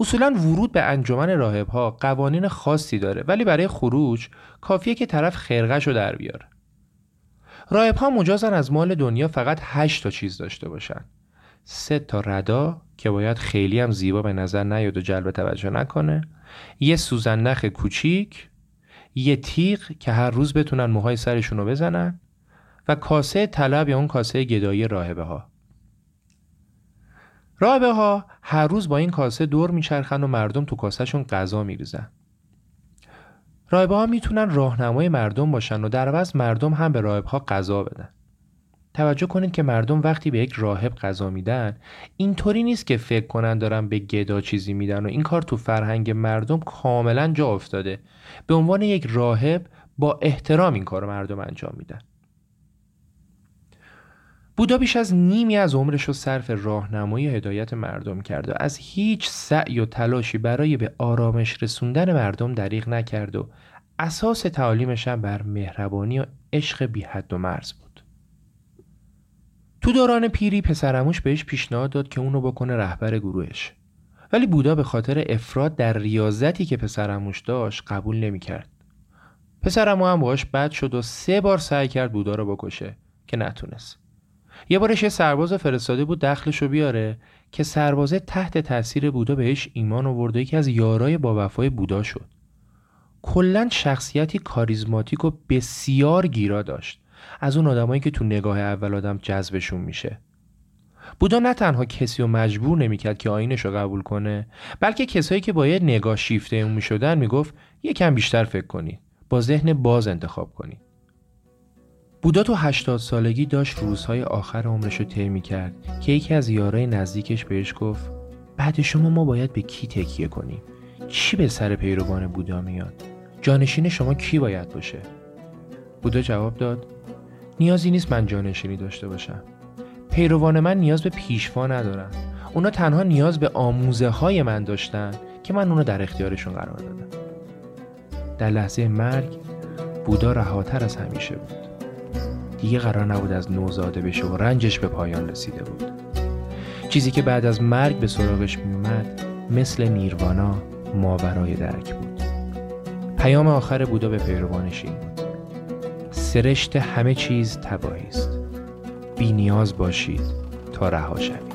اصولا 0.00 0.34
ورود 0.34 0.72
به 0.72 0.82
انجمن 0.82 1.38
راهبها 1.38 1.90
قوانین 1.90 2.48
خاصی 2.48 2.98
داره 2.98 3.24
ولی 3.28 3.44
برای 3.44 3.68
خروج 3.68 4.28
کافیه 4.60 4.94
که 4.94 5.06
طرف 5.06 5.36
خرقش 5.36 5.86
رو 5.86 5.92
در 5.92 6.16
بیاره. 6.16 6.46
راهبها 7.70 8.10
مجازن 8.10 8.54
از 8.54 8.72
مال 8.72 8.94
دنیا 8.94 9.28
فقط 9.28 9.60
8 9.62 10.02
تا 10.02 10.10
چیز 10.10 10.38
داشته 10.38 10.68
باشن. 10.68 11.04
سه 11.64 11.98
تا 11.98 12.20
ردا 12.20 12.82
که 12.96 13.10
باید 13.10 13.38
خیلی 13.38 13.80
هم 13.80 13.90
زیبا 13.90 14.22
به 14.22 14.32
نظر 14.32 14.64
نیاد 14.64 14.96
و 14.96 15.00
جلب 15.00 15.30
توجه 15.30 15.70
نکنه. 15.70 16.20
یه 16.80 16.96
سوزن 16.96 17.40
نخ 17.40 17.64
کوچیک 17.64 18.48
یه 19.14 19.36
تیغ 19.36 19.80
که 20.00 20.12
هر 20.12 20.30
روز 20.30 20.52
بتونن 20.52 20.84
موهای 20.84 21.16
سرشون 21.16 21.58
رو 21.58 21.64
بزنن. 21.64 22.20
و 22.88 22.94
کاسه 22.94 23.46
طلب 23.46 23.88
یا 23.88 23.98
اون 23.98 24.06
کاسه 24.06 24.44
گدایی 24.44 24.88
راهبه 24.88 25.22
ها 25.22 25.50
راهبه 27.58 27.92
ها 27.92 28.26
هر 28.42 28.66
روز 28.66 28.88
با 28.88 28.96
این 28.96 29.10
کاسه 29.10 29.46
دور 29.46 29.70
میچرخن 29.70 30.22
و 30.22 30.26
مردم 30.26 30.64
تو 30.64 30.76
کاسهشون 30.76 31.22
غذا 31.22 31.64
میریزن. 31.64 32.08
راهبه 33.70 33.94
ها 33.94 34.06
می‌تونن 34.06 34.50
راهنمای 34.50 35.08
مردم 35.08 35.50
باشن 35.50 35.84
و 35.84 35.88
در 35.88 36.08
عوض 36.08 36.36
مردم 36.36 36.74
هم 36.74 36.92
به 36.92 37.00
راهبه 37.00 37.28
ها 37.28 37.38
غذا 37.38 37.82
بدن. 37.82 38.08
توجه 38.94 39.26
کنید 39.26 39.52
که 39.52 39.62
مردم 39.62 40.00
وقتی 40.00 40.30
به 40.30 40.38
یک 40.38 40.52
راهب 40.52 40.94
غذا 40.94 41.30
میدن 41.30 41.76
اینطوری 42.16 42.62
نیست 42.62 42.86
که 42.86 42.96
فکر 42.96 43.26
کنن 43.26 43.58
دارن 43.58 43.88
به 43.88 43.98
گدا 43.98 44.40
چیزی 44.40 44.72
میدن 44.74 45.06
و 45.06 45.08
این 45.08 45.22
کار 45.22 45.42
تو 45.42 45.56
فرهنگ 45.56 46.10
مردم 46.10 46.58
کاملا 46.58 47.28
جا 47.28 47.48
افتاده. 47.54 47.98
به 48.46 48.54
عنوان 48.54 48.82
یک 48.82 49.06
راهب 49.10 49.66
با 49.98 50.18
احترام 50.22 50.74
این 50.74 50.84
کار 50.84 51.06
مردم 51.06 51.38
انجام 51.38 51.74
میدن. 51.76 51.98
بودا 54.58 54.78
بیش 54.78 54.96
از 54.96 55.14
نیمی 55.14 55.56
از 55.56 55.74
عمرش 55.74 56.02
رو 56.02 56.12
صرف 56.12 56.50
راهنمایی 56.50 57.28
هدایت 57.28 57.74
مردم 57.74 58.20
کرد 58.20 58.48
و 58.48 58.52
از 58.56 58.76
هیچ 58.76 59.28
سعی 59.28 59.80
و 59.80 59.86
تلاشی 59.86 60.38
برای 60.38 60.76
به 60.76 60.94
آرامش 60.98 61.62
رسوندن 61.62 62.12
مردم 62.12 62.52
دریغ 62.52 62.88
نکرد 62.88 63.36
و 63.36 63.48
اساس 63.98 64.40
تعالیمش 64.40 65.08
بر 65.08 65.42
مهربانی 65.42 66.18
و 66.18 66.26
عشق 66.52 66.84
بی 66.86 67.02
حد 67.02 67.32
و 67.32 67.38
مرز 67.38 67.72
بود 67.72 68.02
تو 69.80 69.92
دوران 69.92 70.28
پیری 70.28 70.62
پسرموش 70.62 71.20
بهش 71.20 71.44
پیشنهاد 71.44 71.90
داد 71.90 72.08
که 72.08 72.20
اونو 72.20 72.40
بکنه 72.40 72.76
رهبر 72.76 73.18
گروهش 73.18 73.72
ولی 74.32 74.46
بودا 74.46 74.74
به 74.74 74.82
خاطر 74.82 75.24
افراد 75.28 75.76
در 75.76 75.98
ریاضتی 75.98 76.64
که 76.64 76.76
پسرموش 76.76 77.40
داشت 77.40 77.82
قبول 77.86 78.16
نمی‌کرد. 78.16 78.68
پسرمو 79.62 80.06
هم 80.06 80.20
باش 80.20 80.44
بد 80.44 80.70
شد 80.70 80.94
و 80.94 81.02
سه 81.02 81.40
بار 81.40 81.58
سعی 81.58 81.88
کرد 81.88 82.12
بودا 82.12 82.34
رو 82.34 82.56
بکشه 82.56 82.96
که 83.26 83.36
نتونست. 83.36 84.07
یه 84.68 84.78
بارش 84.78 85.02
یه 85.02 85.08
سرباز 85.08 85.52
فرستاده 85.52 86.04
بود 86.04 86.20
دخلشو 86.20 86.68
بیاره 86.68 87.18
که 87.52 87.62
سربازه 87.62 88.18
تحت 88.18 88.58
تاثیر 88.58 89.10
بودا 89.10 89.34
بهش 89.34 89.68
ایمان 89.72 90.06
آورد 90.06 90.36
و 90.36 90.38
یکی 90.38 90.56
از 90.56 90.68
یارای 90.68 91.18
با 91.18 91.44
وفای 91.44 91.70
بودا 91.70 92.02
شد. 92.02 92.24
کلا 93.22 93.68
شخصیتی 93.72 94.38
کاریزماتیک 94.38 95.24
و 95.24 95.30
بسیار 95.48 96.26
گیرا 96.26 96.62
داشت. 96.62 97.00
از 97.40 97.56
اون 97.56 97.66
آدمایی 97.66 98.00
که 98.00 98.10
تو 98.10 98.24
نگاه 98.24 98.58
اول 98.58 98.94
آدم 98.94 99.18
جذبشون 99.22 99.80
میشه. 99.80 100.18
بودا 101.20 101.38
نه 101.38 101.54
تنها 101.54 101.84
کسی 101.84 102.22
رو 102.22 102.28
مجبور 102.28 102.78
نمی‌کرد 102.78 103.18
که 103.18 103.30
آینش 103.30 103.64
رو 103.64 103.76
قبول 103.76 104.02
کنه 104.02 104.46
بلکه 104.80 105.06
کسایی 105.06 105.40
که 105.40 105.52
باید 105.52 105.84
نگاه 105.84 106.16
شیفته 106.16 106.56
اون 106.56 106.72
می‌شدن 106.72 107.18
می‌گفت 107.18 107.54
یکم 107.82 108.14
بیشتر 108.14 108.44
فکر 108.44 108.66
کنید 108.66 108.98
با 109.30 109.40
ذهن 109.40 109.72
باز 109.72 110.08
انتخاب 110.08 110.54
کنید 110.54 110.78
بودا 112.22 112.42
تو 112.42 112.54
هشتاد 112.54 112.98
سالگی 112.98 113.46
داشت 113.46 113.78
روزهای 113.78 114.22
آخر 114.22 114.62
عمرش 114.62 114.96
رو 114.96 115.04
طی 115.04 115.28
می‌کرد 115.28 115.72
که 116.00 116.12
یکی 116.12 116.34
از 116.34 116.48
یارای 116.48 116.86
نزدیکش 116.86 117.44
بهش 117.44 117.74
گفت 117.80 118.10
بعد 118.56 118.80
شما 118.80 119.10
ما 119.10 119.24
باید 119.24 119.52
به 119.52 119.62
کی 119.62 119.86
تکیه 119.86 120.28
کنیم؟ 120.28 120.62
چی 121.08 121.36
به 121.36 121.48
سر 121.48 121.76
پیروان 121.76 122.26
بودا 122.26 122.60
میاد؟ 122.60 122.94
جانشین 123.42 123.88
شما 123.88 124.14
کی 124.14 124.38
باید 124.38 124.68
باشه؟ 124.68 124.98
بودا 126.02 126.20
جواب 126.20 126.56
داد 126.56 126.86
نیازی 127.60 127.90
نیست 127.90 128.12
من 128.12 128.26
جانشینی 128.26 128.76
داشته 128.76 129.08
باشم. 129.08 129.42
پیروان 130.10 130.60
من 130.60 130.78
نیاز 130.78 131.02
به 131.02 131.10
پیشوا 131.10 131.66
ندارن. 131.66 132.10
اونا 132.54 132.70
تنها 132.70 133.02
نیاز 133.02 133.40
به 133.40 133.48
آموزه 133.54 134.08
های 134.08 134.42
من 134.42 134.64
داشتن 134.64 135.10
که 135.42 135.52
من 135.52 135.68
اونو 135.68 135.84
در 135.84 136.02
اختیارشون 136.02 136.52
قرار 136.52 136.76
دادم. 136.76 137.08
در 138.38 138.50
لحظه 138.50 138.88
مرگ 138.88 139.38
بودا 140.06 140.32
رهاتر 140.32 140.84
از 140.84 140.96
همیشه 140.96 141.36
بود. 141.36 141.67
دیگه 142.60 142.78
قرار 142.78 143.04
نبود 143.04 143.32
از 143.32 143.52
نوزاده 143.52 144.00
بشه 144.00 144.26
و 144.26 144.36
رنجش 144.36 144.78
به 144.78 144.88
پایان 144.88 145.28
رسیده 145.28 145.62
بود. 145.62 145.84
چیزی 146.88 147.10
که 147.10 147.22
بعد 147.22 147.46
از 147.46 147.62
مرگ 147.62 147.96
به 147.98 148.06
سراغش 148.06 148.58
میومد 148.58 149.22
مثل 149.50 149.88
نیروانا 149.88 150.54
ماورای 150.94 151.54
درک 151.54 151.94
بود. 151.94 152.22
پیام 153.18 153.46
آخر 153.46 153.84
بودا 153.84 154.08
به 154.08 154.18
پیروانش 154.18 154.84
این 154.84 154.94
بود. 154.94 155.20
سرشت 156.10 156.76
همه 156.76 157.14
چیز 157.14 157.58
تباهی 157.58 158.06
است. 158.06 158.30
بی 159.18 159.32
نیاز 159.32 159.76
باشید 159.76 160.22
تا 160.72 160.88
رها 160.88 161.20
شوید. 161.20 161.47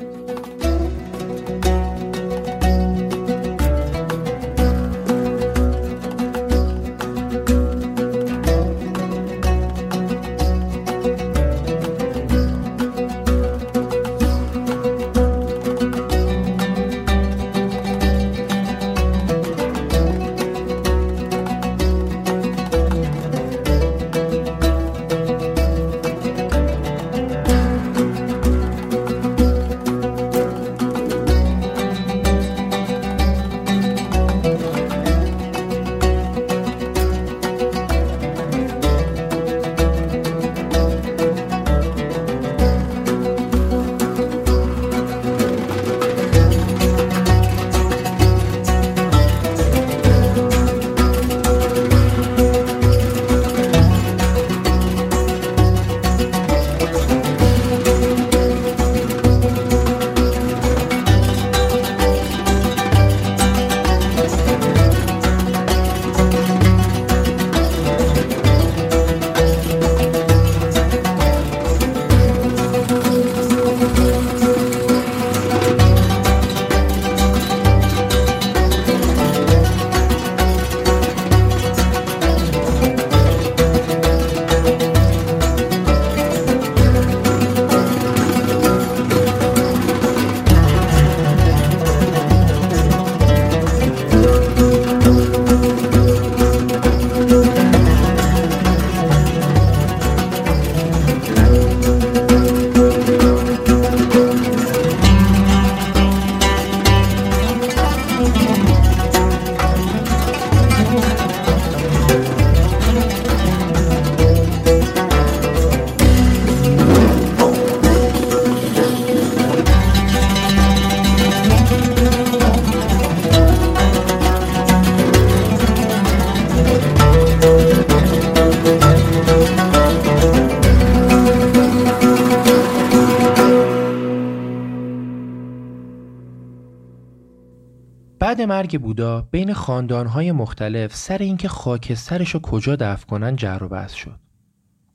بعد 138.34 138.42
مرگ 138.42 138.80
بودا 138.80 139.20
بین 139.30 139.52
خاندانهای 139.52 140.32
مختلف 140.32 140.94
سر 140.94 141.18
اینکه 141.18 141.48
خاکسترش 141.48 142.30
رو 142.30 142.40
کجا 142.40 142.76
دفن 142.76 143.06
کنن 143.06 143.36
جر 143.36 143.58
و 143.62 143.68
بحث 143.68 143.92
شد. 143.92 144.20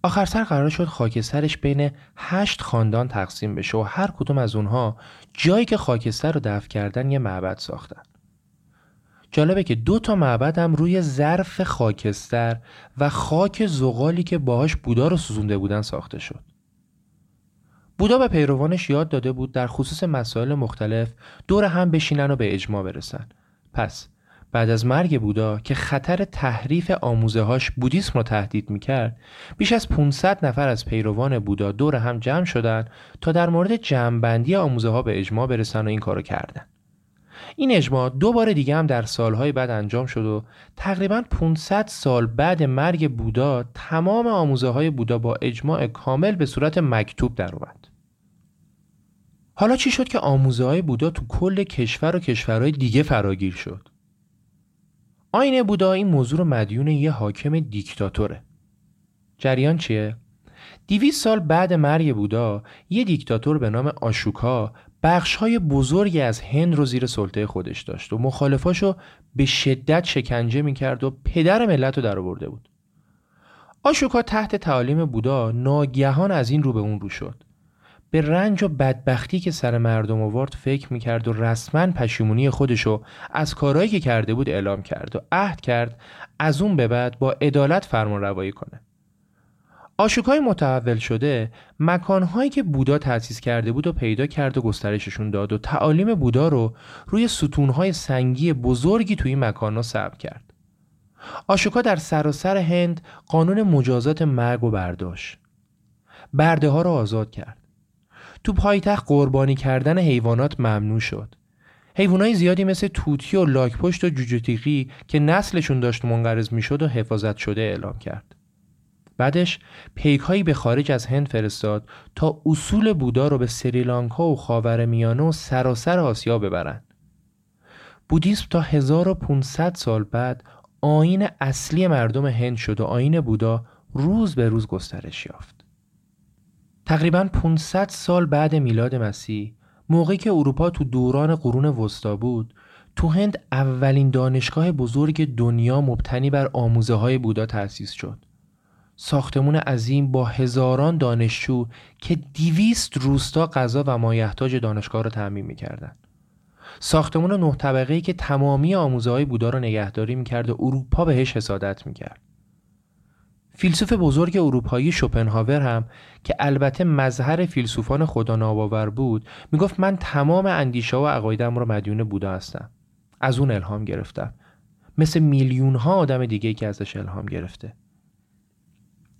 آخر 0.04 0.26
سر 0.26 0.44
قرار 0.44 0.70
شد 0.70 0.86
خاکسترش 0.86 1.58
بین 1.58 1.92
هشت 2.18 2.62
خاندان 2.62 3.08
تقسیم 3.08 3.56
بشه 3.56 3.78
و 3.78 3.82
هر 3.82 4.08
کدوم 4.08 4.38
از 4.38 4.56
اونها 4.56 4.98
جایی 5.34 5.66
که 5.66 5.78
خاکستر 5.78 6.32
رو 6.32 6.40
دفن 6.44 6.68
کردن 6.68 7.12
یه 7.12 7.20
معبد 7.20 7.58
ساختن. 7.58 8.02
جالبه 9.32 9.64
که 9.64 9.76
دو 9.76 10.00
تا 10.00 10.16
معبد 10.16 10.58
هم 10.58 10.76
روی 10.76 11.02
ظرف 11.02 11.62
خاکستر 11.62 12.58
و 12.98 13.10
خاک 13.10 13.66
زغالی 13.66 14.24
که 14.24 14.38
باهاش 14.38 14.76
بودا 14.76 15.08
رو 15.08 15.18
سوزونده 15.18 15.58
بودن 15.58 15.82
ساخته 15.82 16.20
شد. 16.20 16.40
بودا 18.00 18.18
به 18.18 18.28
پیروانش 18.28 18.90
یاد 18.90 19.10
داده 19.10 19.32
بود 19.32 19.52
در 19.52 19.68
خصوص 19.68 20.04
مسائل 20.04 20.54
مختلف 20.54 21.14
دور 21.48 21.64
هم 21.64 21.92
بشینن 21.92 22.32
و 22.32 22.36
به 22.36 22.54
اجماع 22.54 22.84
برسن. 22.84 23.28
پس 23.74 24.08
بعد 24.52 24.70
از 24.70 24.86
مرگ 24.86 25.22
بودا 25.22 25.60
که 25.60 25.76
خطر 25.76 26.26
تحریف 26.26 26.92
آموزه 27.02 27.42
هاش 27.42 27.72
بودیسم 27.72 28.12
رو 28.16 28.24
تهدید 28.24 28.70
می‌کرد 28.70 29.18
بیش 29.58 29.74
از 29.74 29.90
500 29.90 30.46
نفر 30.46 30.68
از 30.68 30.86
پیروان 30.86 31.40
بودا 31.40 31.72
دور 31.72 31.96
هم 31.96 32.20
جمع 32.20 32.46
شدن 32.46 32.86
تا 33.22 33.32
در 33.32 33.50
مورد 33.50 33.76
جمعبندی 33.76 34.56
آموزه 34.56 34.90
ها 34.90 35.02
به 35.02 35.20
اجماع 35.20 35.48
برسن 35.48 35.86
و 35.86 35.90
این 35.90 36.00
کارو 36.00 36.22
کردن. 36.22 36.62
این 37.56 37.72
اجماع 37.72 38.10
دو 38.10 38.34
بار 38.34 38.54
دیگه 38.54 38.76
هم 38.76 38.88
در 38.88 39.02
سالهای 39.02 39.52
بعد 39.52 39.70
انجام 39.70 40.06
شد 40.06 40.26
و 40.26 40.44
تقریبا 40.78 41.24
500 41.32 41.88
سال 41.88 42.26
بعد 42.26 42.64
مرگ 42.64 43.12
بودا 43.12 43.64
تمام 43.74 44.28
آموزه 44.28 44.70
های 44.70 44.90
بودا 44.90 45.18
با 45.18 45.36
اجماع 45.42 45.88
کامل 45.88 46.36
به 46.36 46.46
صورت 46.46 46.78
مکتوب 46.78 47.36
در 47.36 47.56
اومد. 47.56 47.89
حالا 49.60 49.76
چی 49.76 49.92
شد 49.92 50.08
که 50.08 50.20
آموزه 50.20 50.66
های 50.66 50.82
بودا 50.82 51.10
تو 51.10 51.26
کل 51.28 51.64
کشور 51.64 52.16
و 52.16 52.20
کشورهای 52.20 52.72
دیگه 52.72 53.04
فراگیر 53.04 53.54
شد؟ 53.54 53.90
آین 55.32 55.64
بودا 55.64 55.94
این 55.94 56.08
موضوع 56.08 56.40
رو 56.40 56.46
مدیون 56.46 56.88
یه 56.88 57.12
حاکم 57.12 57.60
دیکتاتوره. 57.60 58.44
جریان 59.38 59.78
چیه؟ 59.78 60.16
دیویس 60.88 61.24
سال 61.24 61.40
بعد 61.40 61.74
مرگ 61.74 62.16
بودا 62.16 62.64
یه 62.90 63.04
دیکتاتور 63.04 63.58
به 63.58 63.70
نام 63.70 63.88
آشوکا 63.88 64.74
بخش 65.04 65.36
های 65.36 65.60
بزرگی 65.60 66.22
از 66.22 66.42
هند 66.42 66.76
رو 66.76 66.86
زیر 66.86 67.06
سلطه 67.06 67.48
خودش 67.48 67.82
داشت 67.82 68.14
و 68.14 68.18
مخالفاشو 68.18 68.96
به 69.36 69.46
شدت 69.46 70.04
شکنجه 70.04 70.62
می‌کرد 70.62 71.04
و 71.04 71.18
پدر 71.24 71.66
ملت 71.66 71.98
رو 71.98 72.04
در 72.04 72.20
آورده 72.20 72.50
بود. 72.50 72.70
آشوکا 73.84 74.22
تحت 74.22 74.56
تعالیم 74.56 75.06
بودا 75.06 75.52
ناگهان 75.52 76.32
از 76.32 76.50
این 76.50 76.64
رو 76.64 76.74
به 76.74 76.80
اون 76.80 77.00
رو 77.00 77.10
شد. 77.10 77.49
به 78.12 78.22
رنج 78.22 78.64
و 78.64 78.68
بدبختی 78.68 79.40
که 79.40 79.52
سر 79.52 79.78
مردم 79.78 80.22
آورد 80.22 80.54
فکر 80.54 80.94
می‌کرد 80.94 81.28
و 81.28 81.34
رسما 81.34 81.88
پشیمونی 81.88 82.50
خودشو 82.50 83.04
از 83.32 83.56
کارهایی 83.56 83.90
که 83.90 84.00
کرده 84.00 84.34
بود 84.34 84.50
اعلام 84.50 84.82
کرد 84.82 85.16
و 85.16 85.20
عهد 85.32 85.62
کرد 85.62 86.00
از 86.40 86.62
اون 86.62 86.76
به 86.76 86.88
بعد 86.88 87.20
با 87.20 87.32
عدالت 87.32 87.86
فرمان 87.86 88.22
روایی 88.22 88.52
کنه. 88.52 88.82
آشوکای 89.98 90.40
متحول 90.40 90.98
شده 90.98 91.52
مکانهایی 91.80 92.50
که 92.50 92.64
بودا 92.64 92.98
تأسیس 92.98 93.40
کرده 93.40 93.72
بود 93.72 93.88
و 93.88 93.94
پیدا 93.94 94.26
کرد 94.26 94.58
و 94.58 94.62
گسترششون 94.62 95.32
داد 95.32 95.54
و 95.54 95.58
تعالیم 95.58 96.16
بودا 96.16 96.48
رو 96.48 96.76
روی 97.08 97.28
ستونهای 97.28 97.94
سنگی 97.94 98.54
بزرگی 98.54 99.16
توی 99.16 99.32
این 99.32 99.40
مکانها 99.40 99.82
ثبت 99.82 100.18
کرد. 100.18 100.54
آشوکا 101.48 101.82
در 101.82 101.96
سراسر 101.96 102.58
هند 102.58 103.02
قانون 103.28 103.64
مجازات 103.64 104.22
مرگ 104.22 104.64
و 104.64 104.72
برداشت. 104.72 105.38
برده 106.34 106.70
ها 106.70 106.82
رو 106.82 106.90
آزاد 106.90 107.32
کرد. 107.32 107.58
تو 108.44 108.54
پایتخت 108.54 109.04
قربانی 109.08 109.56
کردن 109.56 109.98
حیوانات 110.00 110.60
ممنوع 110.60 111.00
شد. 111.00 111.36
حیوانای 111.96 112.34
زیادی 112.34 112.64
مثل 112.64 112.88
توتی 112.88 113.38
و 113.38 113.46
لاکپشت 113.46 114.04
و 114.04 114.10
جوجه 114.10 114.86
که 115.08 115.20
نسلشون 115.20 115.80
داشت 115.80 116.06
منقرض 116.06 116.54
می‌شد 116.54 116.82
و 116.82 116.88
حفاظت 116.88 117.38
شده 117.38 117.62
اعلام 117.62 118.00
کرد. 118.00 118.36
بعدش 119.18 119.60
پیک 119.96 120.22
هایی 120.22 120.44
به 120.44 120.54
خارج 120.54 120.92
از 120.92 121.06
هند 121.06 121.28
فرستاد 121.28 121.90
تا 122.16 122.42
اصول 122.46 122.94
بودا 122.94 123.28
رو 123.28 123.38
به 123.38 123.48
سریلانکا 123.48 124.28
و 124.28 124.36
خاور 124.36 124.86
میانه 124.86 125.24
و 125.24 125.32
سراسر 125.32 126.00
آسیا 126.00 126.40
ببرند. 126.40 126.84
بودیسم 128.10 128.46
تا 128.50 128.62
1500 128.62 129.76
سال 129.76 130.04
بعد 130.04 130.44
آین 130.82 131.28
اصلی 131.42 131.88
مردم 131.88 132.26
هند 132.26 132.58
شد 132.58 132.82
و 132.82 132.86
آین 132.86 133.22
بودا 133.22 133.66
روز 133.94 134.36
به 134.36 134.50
روز 134.50 134.68
گسترش 134.68 135.26
یافت. 135.26 135.59
تقریبا 136.90 137.30
500 137.34 137.90
سال 137.90 138.26
بعد 138.26 138.56
میلاد 138.56 138.96
مسیح 138.96 139.54
موقعی 139.90 140.18
که 140.18 140.32
اروپا 140.32 140.70
تو 140.70 140.84
دوران 140.84 141.36
قرون 141.36 141.66
وسطا 141.66 142.16
بود 142.16 142.54
تو 142.96 143.08
هند 143.08 143.40
اولین 143.52 144.10
دانشگاه 144.10 144.72
بزرگ 144.72 145.36
دنیا 145.36 145.82
مبتنی 145.82 146.30
بر 146.30 146.50
آموزه 146.54 146.94
های 146.94 147.18
بودا 147.18 147.46
تأسیس 147.46 147.92
شد. 147.92 148.26
ساختمون 148.96 149.56
عظیم 149.56 150.12
با 150.12 150.26
هزاران 150.26 150.98
دانشجو 150.98 151.66
که 151.98 152.16
دیویست 152.16 152.98
روستا 152.98 153.48
غذا 153.48 153.84
و 153.88 153.98
مایحتاج 153.98 154.56
دانشگاه 154.56 155.04
رو 155.04 155.10
تعمین 155.10 155.46
می‌کردن. 155.46 155.96
ساختمون 156.80 157.32
نه 157.32 157.56
طبقه 157.56 158.02
که 158.02 158.14
تمامی 158.14 158.76
آموزه 158.76 159.12
های 159.12 159.26
بودا 159.26 159.50
رو 159.50 159.60
نگهداری 159.60 160.16
می‌کرد 160.16 160.50
و 160.50 160.58
اروپا 160.60 161.06
بهش 161.06 161.38
حسادت 161.38 161.88
می‌کرد. 161.88 162.29
فیلسوف 163.60 163.94
بزرگ 163.94 164.38
اروپایی 164.38 164.92
شوپنهاور 164.92 165.62
هم 165.62 165.86
که 166.24 166.36
البته 166.40 166.84
مظهر 166.84 167.46
فیلسوفان 167.46 168.06
خدا 168.06 168.36
ناباور 168.36 168.90
بود 168.90 169.26
می‌گفت 169.52 169.80
من 169.80 169.98
تمام 169.98 170.46
اندیشه 170.46 170.98
و 170.98 171.08
عقایدم 171.08 171.60
رو 171.60 171.66
مدیون 171.72 172.04
بودا 172.04 172.32
هستم. 172.32 172.70
از 173.22 173.40
اون 173.40 173.52
الهام 173.52 173.86
گرفتم. 173.86 174.34
مثل 174.98 175.20
میلیون 175.20 175.76
ها 175.76 175.96
آدم 175.96 176.26
دیگه 176.26 176.54
که 176.54 176.68
ازش 176.68 176.98
الهام 176.98 177.26
گرفته. 177.26 177.74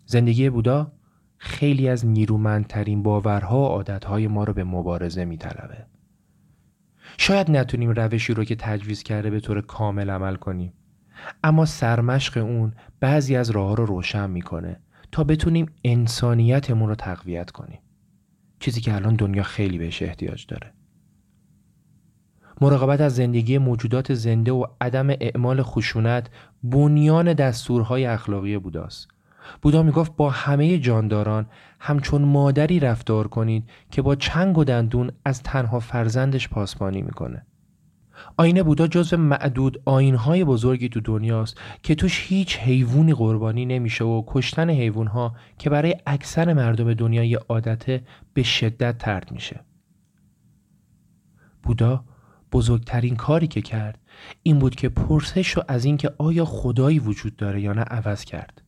زندگی 0.06 0.50
بودا 0.50 0.92
خیلی 1.38 1.90
از 1.90 2.06
نیرومندترین 2.06 3.04
باورها 3.04 3.60
و 3.60 3.66
عادتهای 3.66 4.28
ما 4.28 4.44
رو 4.44 4.54
به 4.54 4.64
مبارزه 4.64 5.26
میطلبه. 5.26 5.86
شاید 7.18 7.52
نتونیم 7.52 7.90
روشی 7.90 8.34
رو 8.34 8.44
که 8.44 8.56
تجویز 8.56 9.04
کرده 9.04 9.30
به 9.30 9.40
طور 9.40 9.62
کامل 9.62 10.10
عمل 10.10 10.36
کنیم. 10.36 10.74
اما 11.44 11.66
سرمشق 11.66 12.38
اون 12.38 12.74
بعضی 13.00 13.36
از 13.36 13.50
راه 13.50 13.76
رو 13.76 13.86
روشن 13.86 14.30
می‌کنه 14.30 14.80
تا 15.12 15.24
بتونیم 15.24 15.66
انسانیتمون 15.84 16.90
رو 16.90 16.96
تقویت 16.96 17.52
کنیم. 17.52 17.80
چیزی 18.60 18.82
که 18.82 18.96
الان 18.96 19.16
دنیا 19.16 19.44
خیلی 19.44 19.78
بهش 19.78 20.02
احتیاج 20.02 20.46
داره. 20.48 20.74
مراقبت 22.62 23.02
از 23.02 23.16
زندگی 23.16 23.58
موجودات 23.58 24.14
زنده 24.14 24.52
و 24.52 24.66
عدم 24.82 25.10
اعمال 25.10 25.62
خشونت 25.64 26.30
بنیان 26.64 27.34
دستورهای 27.34 28.06
اخلاقی 28.06 28.58
بوداست. 28.58 29.08
بودا 29.62 29.84
می‌گفت 29.84 30.16
با 30.16 30.30
همه 30.30 30.78
جانداران 30.78 31.46
همچون 31.80 32.22
مادری 32.22 32.80
رفتار 32.80 33.28
کنید 33.28 33.70
که 33.92 34.02
با 34.02 34.16
چنگ 34.16 34.58
و 34.58 34.64
دندون 34.64 35.12
از 35.26 35.44
تنها 35.44 35.80
فرزندش 35.80 36.50
پاسبانی 36.50 37.02
می‌کنه. 37.02 37.46
آینه 38.38 38.64
بودا 38.64 38.88
جزو 38.88 39.18
معدود 39.18 39.82
آینهای 39.86 40.44
بزرگی 40.44 40.90
تو 40.90 41.00
دنیاست 41.00 41.58
که 41.84 41.96
توش 41.96 42.26
هیچ 42.28 42.58
حیوانی 42.58 43.14
قربانی 43.14 43.66
نمیشه 43.66 44.04
و 44.04 44.24
کشتن 44.28 44.70
حیوانها 44.70 45.36
که 45.58 45.70
برای 45.70 45.96
اکثر 46.06 46.54
مردم 46.54 46.94
دنیا 46.94 47.24
یه 47.24 47.38
عادته 47.38 48.04
به 48.34 48.44
شدت 48.44 48.98
ترد 48.98 49.32
میشه. 49.32 49.60
بودا 51.64 52.04
بزرگترین 52.52 53.16
کاری 53.16 53.48
که 53.48 53.62
کرد 53.62 54.00
این 54.44 54.60
بود 54.60 54.76
که 54.76 54.90
پرسش 54.90 55.50
رو 55.50 55.64
از 55.68 55.86
اینکه 55.86 56.14
آیا 56.18 56.46
خدایی 56.46 57.00
وجود 57.00 57.36
داره 57.36 57.62
یا 57.62 57.74
نه 57.74 57.82
عوض 57.82 58.26
کرد 58.26 58.62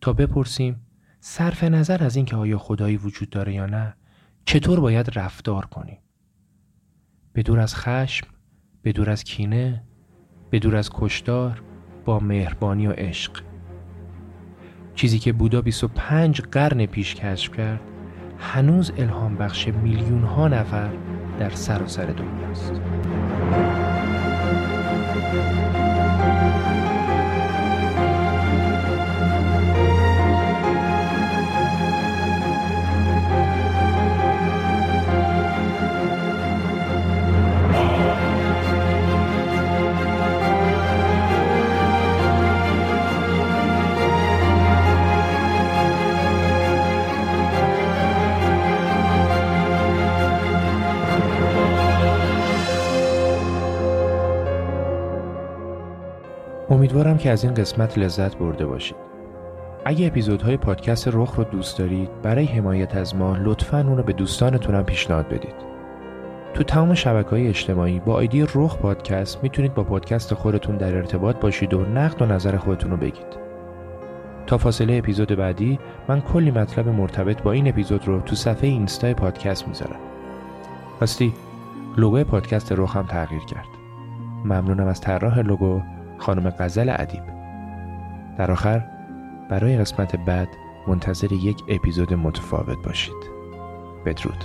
تا 0.00 0.12
بپرسیم 0.12 0.86
صرف 1.20 1.64
نظر 1.64 2.04
از 2.04 2.16
اینکه 2.16 2.36
آیا 2.36 2.58
خدایی 2.58 2.96
وجود 2.96 3.30
داره 3.30 3.54
یا 3.54 3.66
نه 3.66 3.94
چطور 4.44 4.80
باید 4.80 5.18
رفتار 5.18 5.66
کنیم 5.66 5.98
به 7.32 7.42
دور 7.42 7.60
از 7.60 7.74
خشم 7.74 8.26
به 8.84 8.92
دور 8.92 9.10
از 9.10 9.24
کینه 9.24 9.82
به 10.50 10.58
دور 10.58 10.76
از 10.76 10.90
کشدار 10.94 11.62
با 12.04 12.18
مهربانی 12.20 12.86
و 12.86 12.92
عشق 12.92 13.42
چیزی 14.94 15.18
که 15.18 15.32
بودا 15.32 15.62
25 15.62 16.40
قرن 16.40 16.86
پیش 16.86 17.14
کشف 17.14 17.56
کرد 17.56 17.80
هنوز 18.38 18.92
الهام 18.98 19.36
بخش 19.36 19.68
میلیون 19.68 20.22
ها 20.22 20.48
نفر 20.48 20.90
در 21.38 21.50
سراسر 21.50 22.06
سر 22.06 22.12
دنیاست. 22.12 22.72
امیدوارم 56.84 57.18
که 57.18 57.30
از 57.30 57.44
این 57.44 57.54
قسمت 57.54 57.98
لذت 57.98 58.36
برده 58.36 58.66
باشید. 58.66 58.96
اگه 59.84 60.06
اپیزودهای 60.06 60.56
پادکست 60.56 61.08
رخ 61.08 61.34
رو 61.34 61.44
دوست 61.44 61.78
دارید 61.78 62.22
برای 62.22 62.44
حمایت 62.44 62.96
از 62.96 63.16
ما 63.16 63.36
لطفا 63.36 63.78
اون 63.80 63.96
رو 63.96 64.02
به 64.02 64.12
دوستانتونم 64.12 64.84
پیشنهاد 64.84 65.28
بدید. 65.28 65.54
تو 66.54 66.64
تمام 66.64 66.94
شبکه 66.94 67.30
های 67.30 67.48
اجتماعی 67.48 68.00
با 68.00 68.14
آیدی 68.14 68.46
رخ 68.54 68.78
پادکست 68.78 69.42
می‌تونید 69.42 69.74
با 69.74 69.84
پادکست 69.84 70.34
خودتون 70.34 70.76
در 70.76 70.96
ارتباط 70.96 71.36
باشید 71.36 71.74
و 71.74 71.84
نقد 71.84 72.22
و 72.22 72.26
نظر 72.26 72.56
خودتون 72.56 72.90
رو 72.90 72.96
بگید. 72.96 73.38
تا 74.46 74.58
فاصله 74.58 74.96
اپیزود 74.96 75.28
بعدی 75.28 75.78
من 76.08 76.20
کلی 76.20 76.50
مطلب 76.50 76.88
مرتبط 76.88 77.42
با 77.42 77.52
این 77.52 77.68
اپیزود 77.68 78.08
رو 78.08 78.20
تو 78.20 78.36
صفحه 78.36 78.68
اینستا 78.68 79.14
پادکست 79.14 79.68
می‌ذارم. 79.68 80.00
راستی 81.00 81.32
لوگو 81.96 82.24
پادکست 82.24 82.72
رخ 82.72 82.96
هم 82.96 83.06
تغییر 83.06 83.44
کرد. 83.44 83.68
ممنونم 84.44 84.86
از 84.86 85.00
طراح 85.00 85.40
لوگو 85.40 85.80
خانم 86.24 86.50
غزل 86.50 86.94
ادیب. 86.98 87.22
در 88.38 88.50
آخر 88.50 88.84
برای 89.50 89.78
قسمت 89.78 90.16
بعد 90.16 90.48
منتظر 90.86 91.32
یک 91.32 91.62
اپیزود 91.68 92.14
متفاوت 92.14 92.78
باشید. 92.84 93.30
بدرود. 94.06 94.44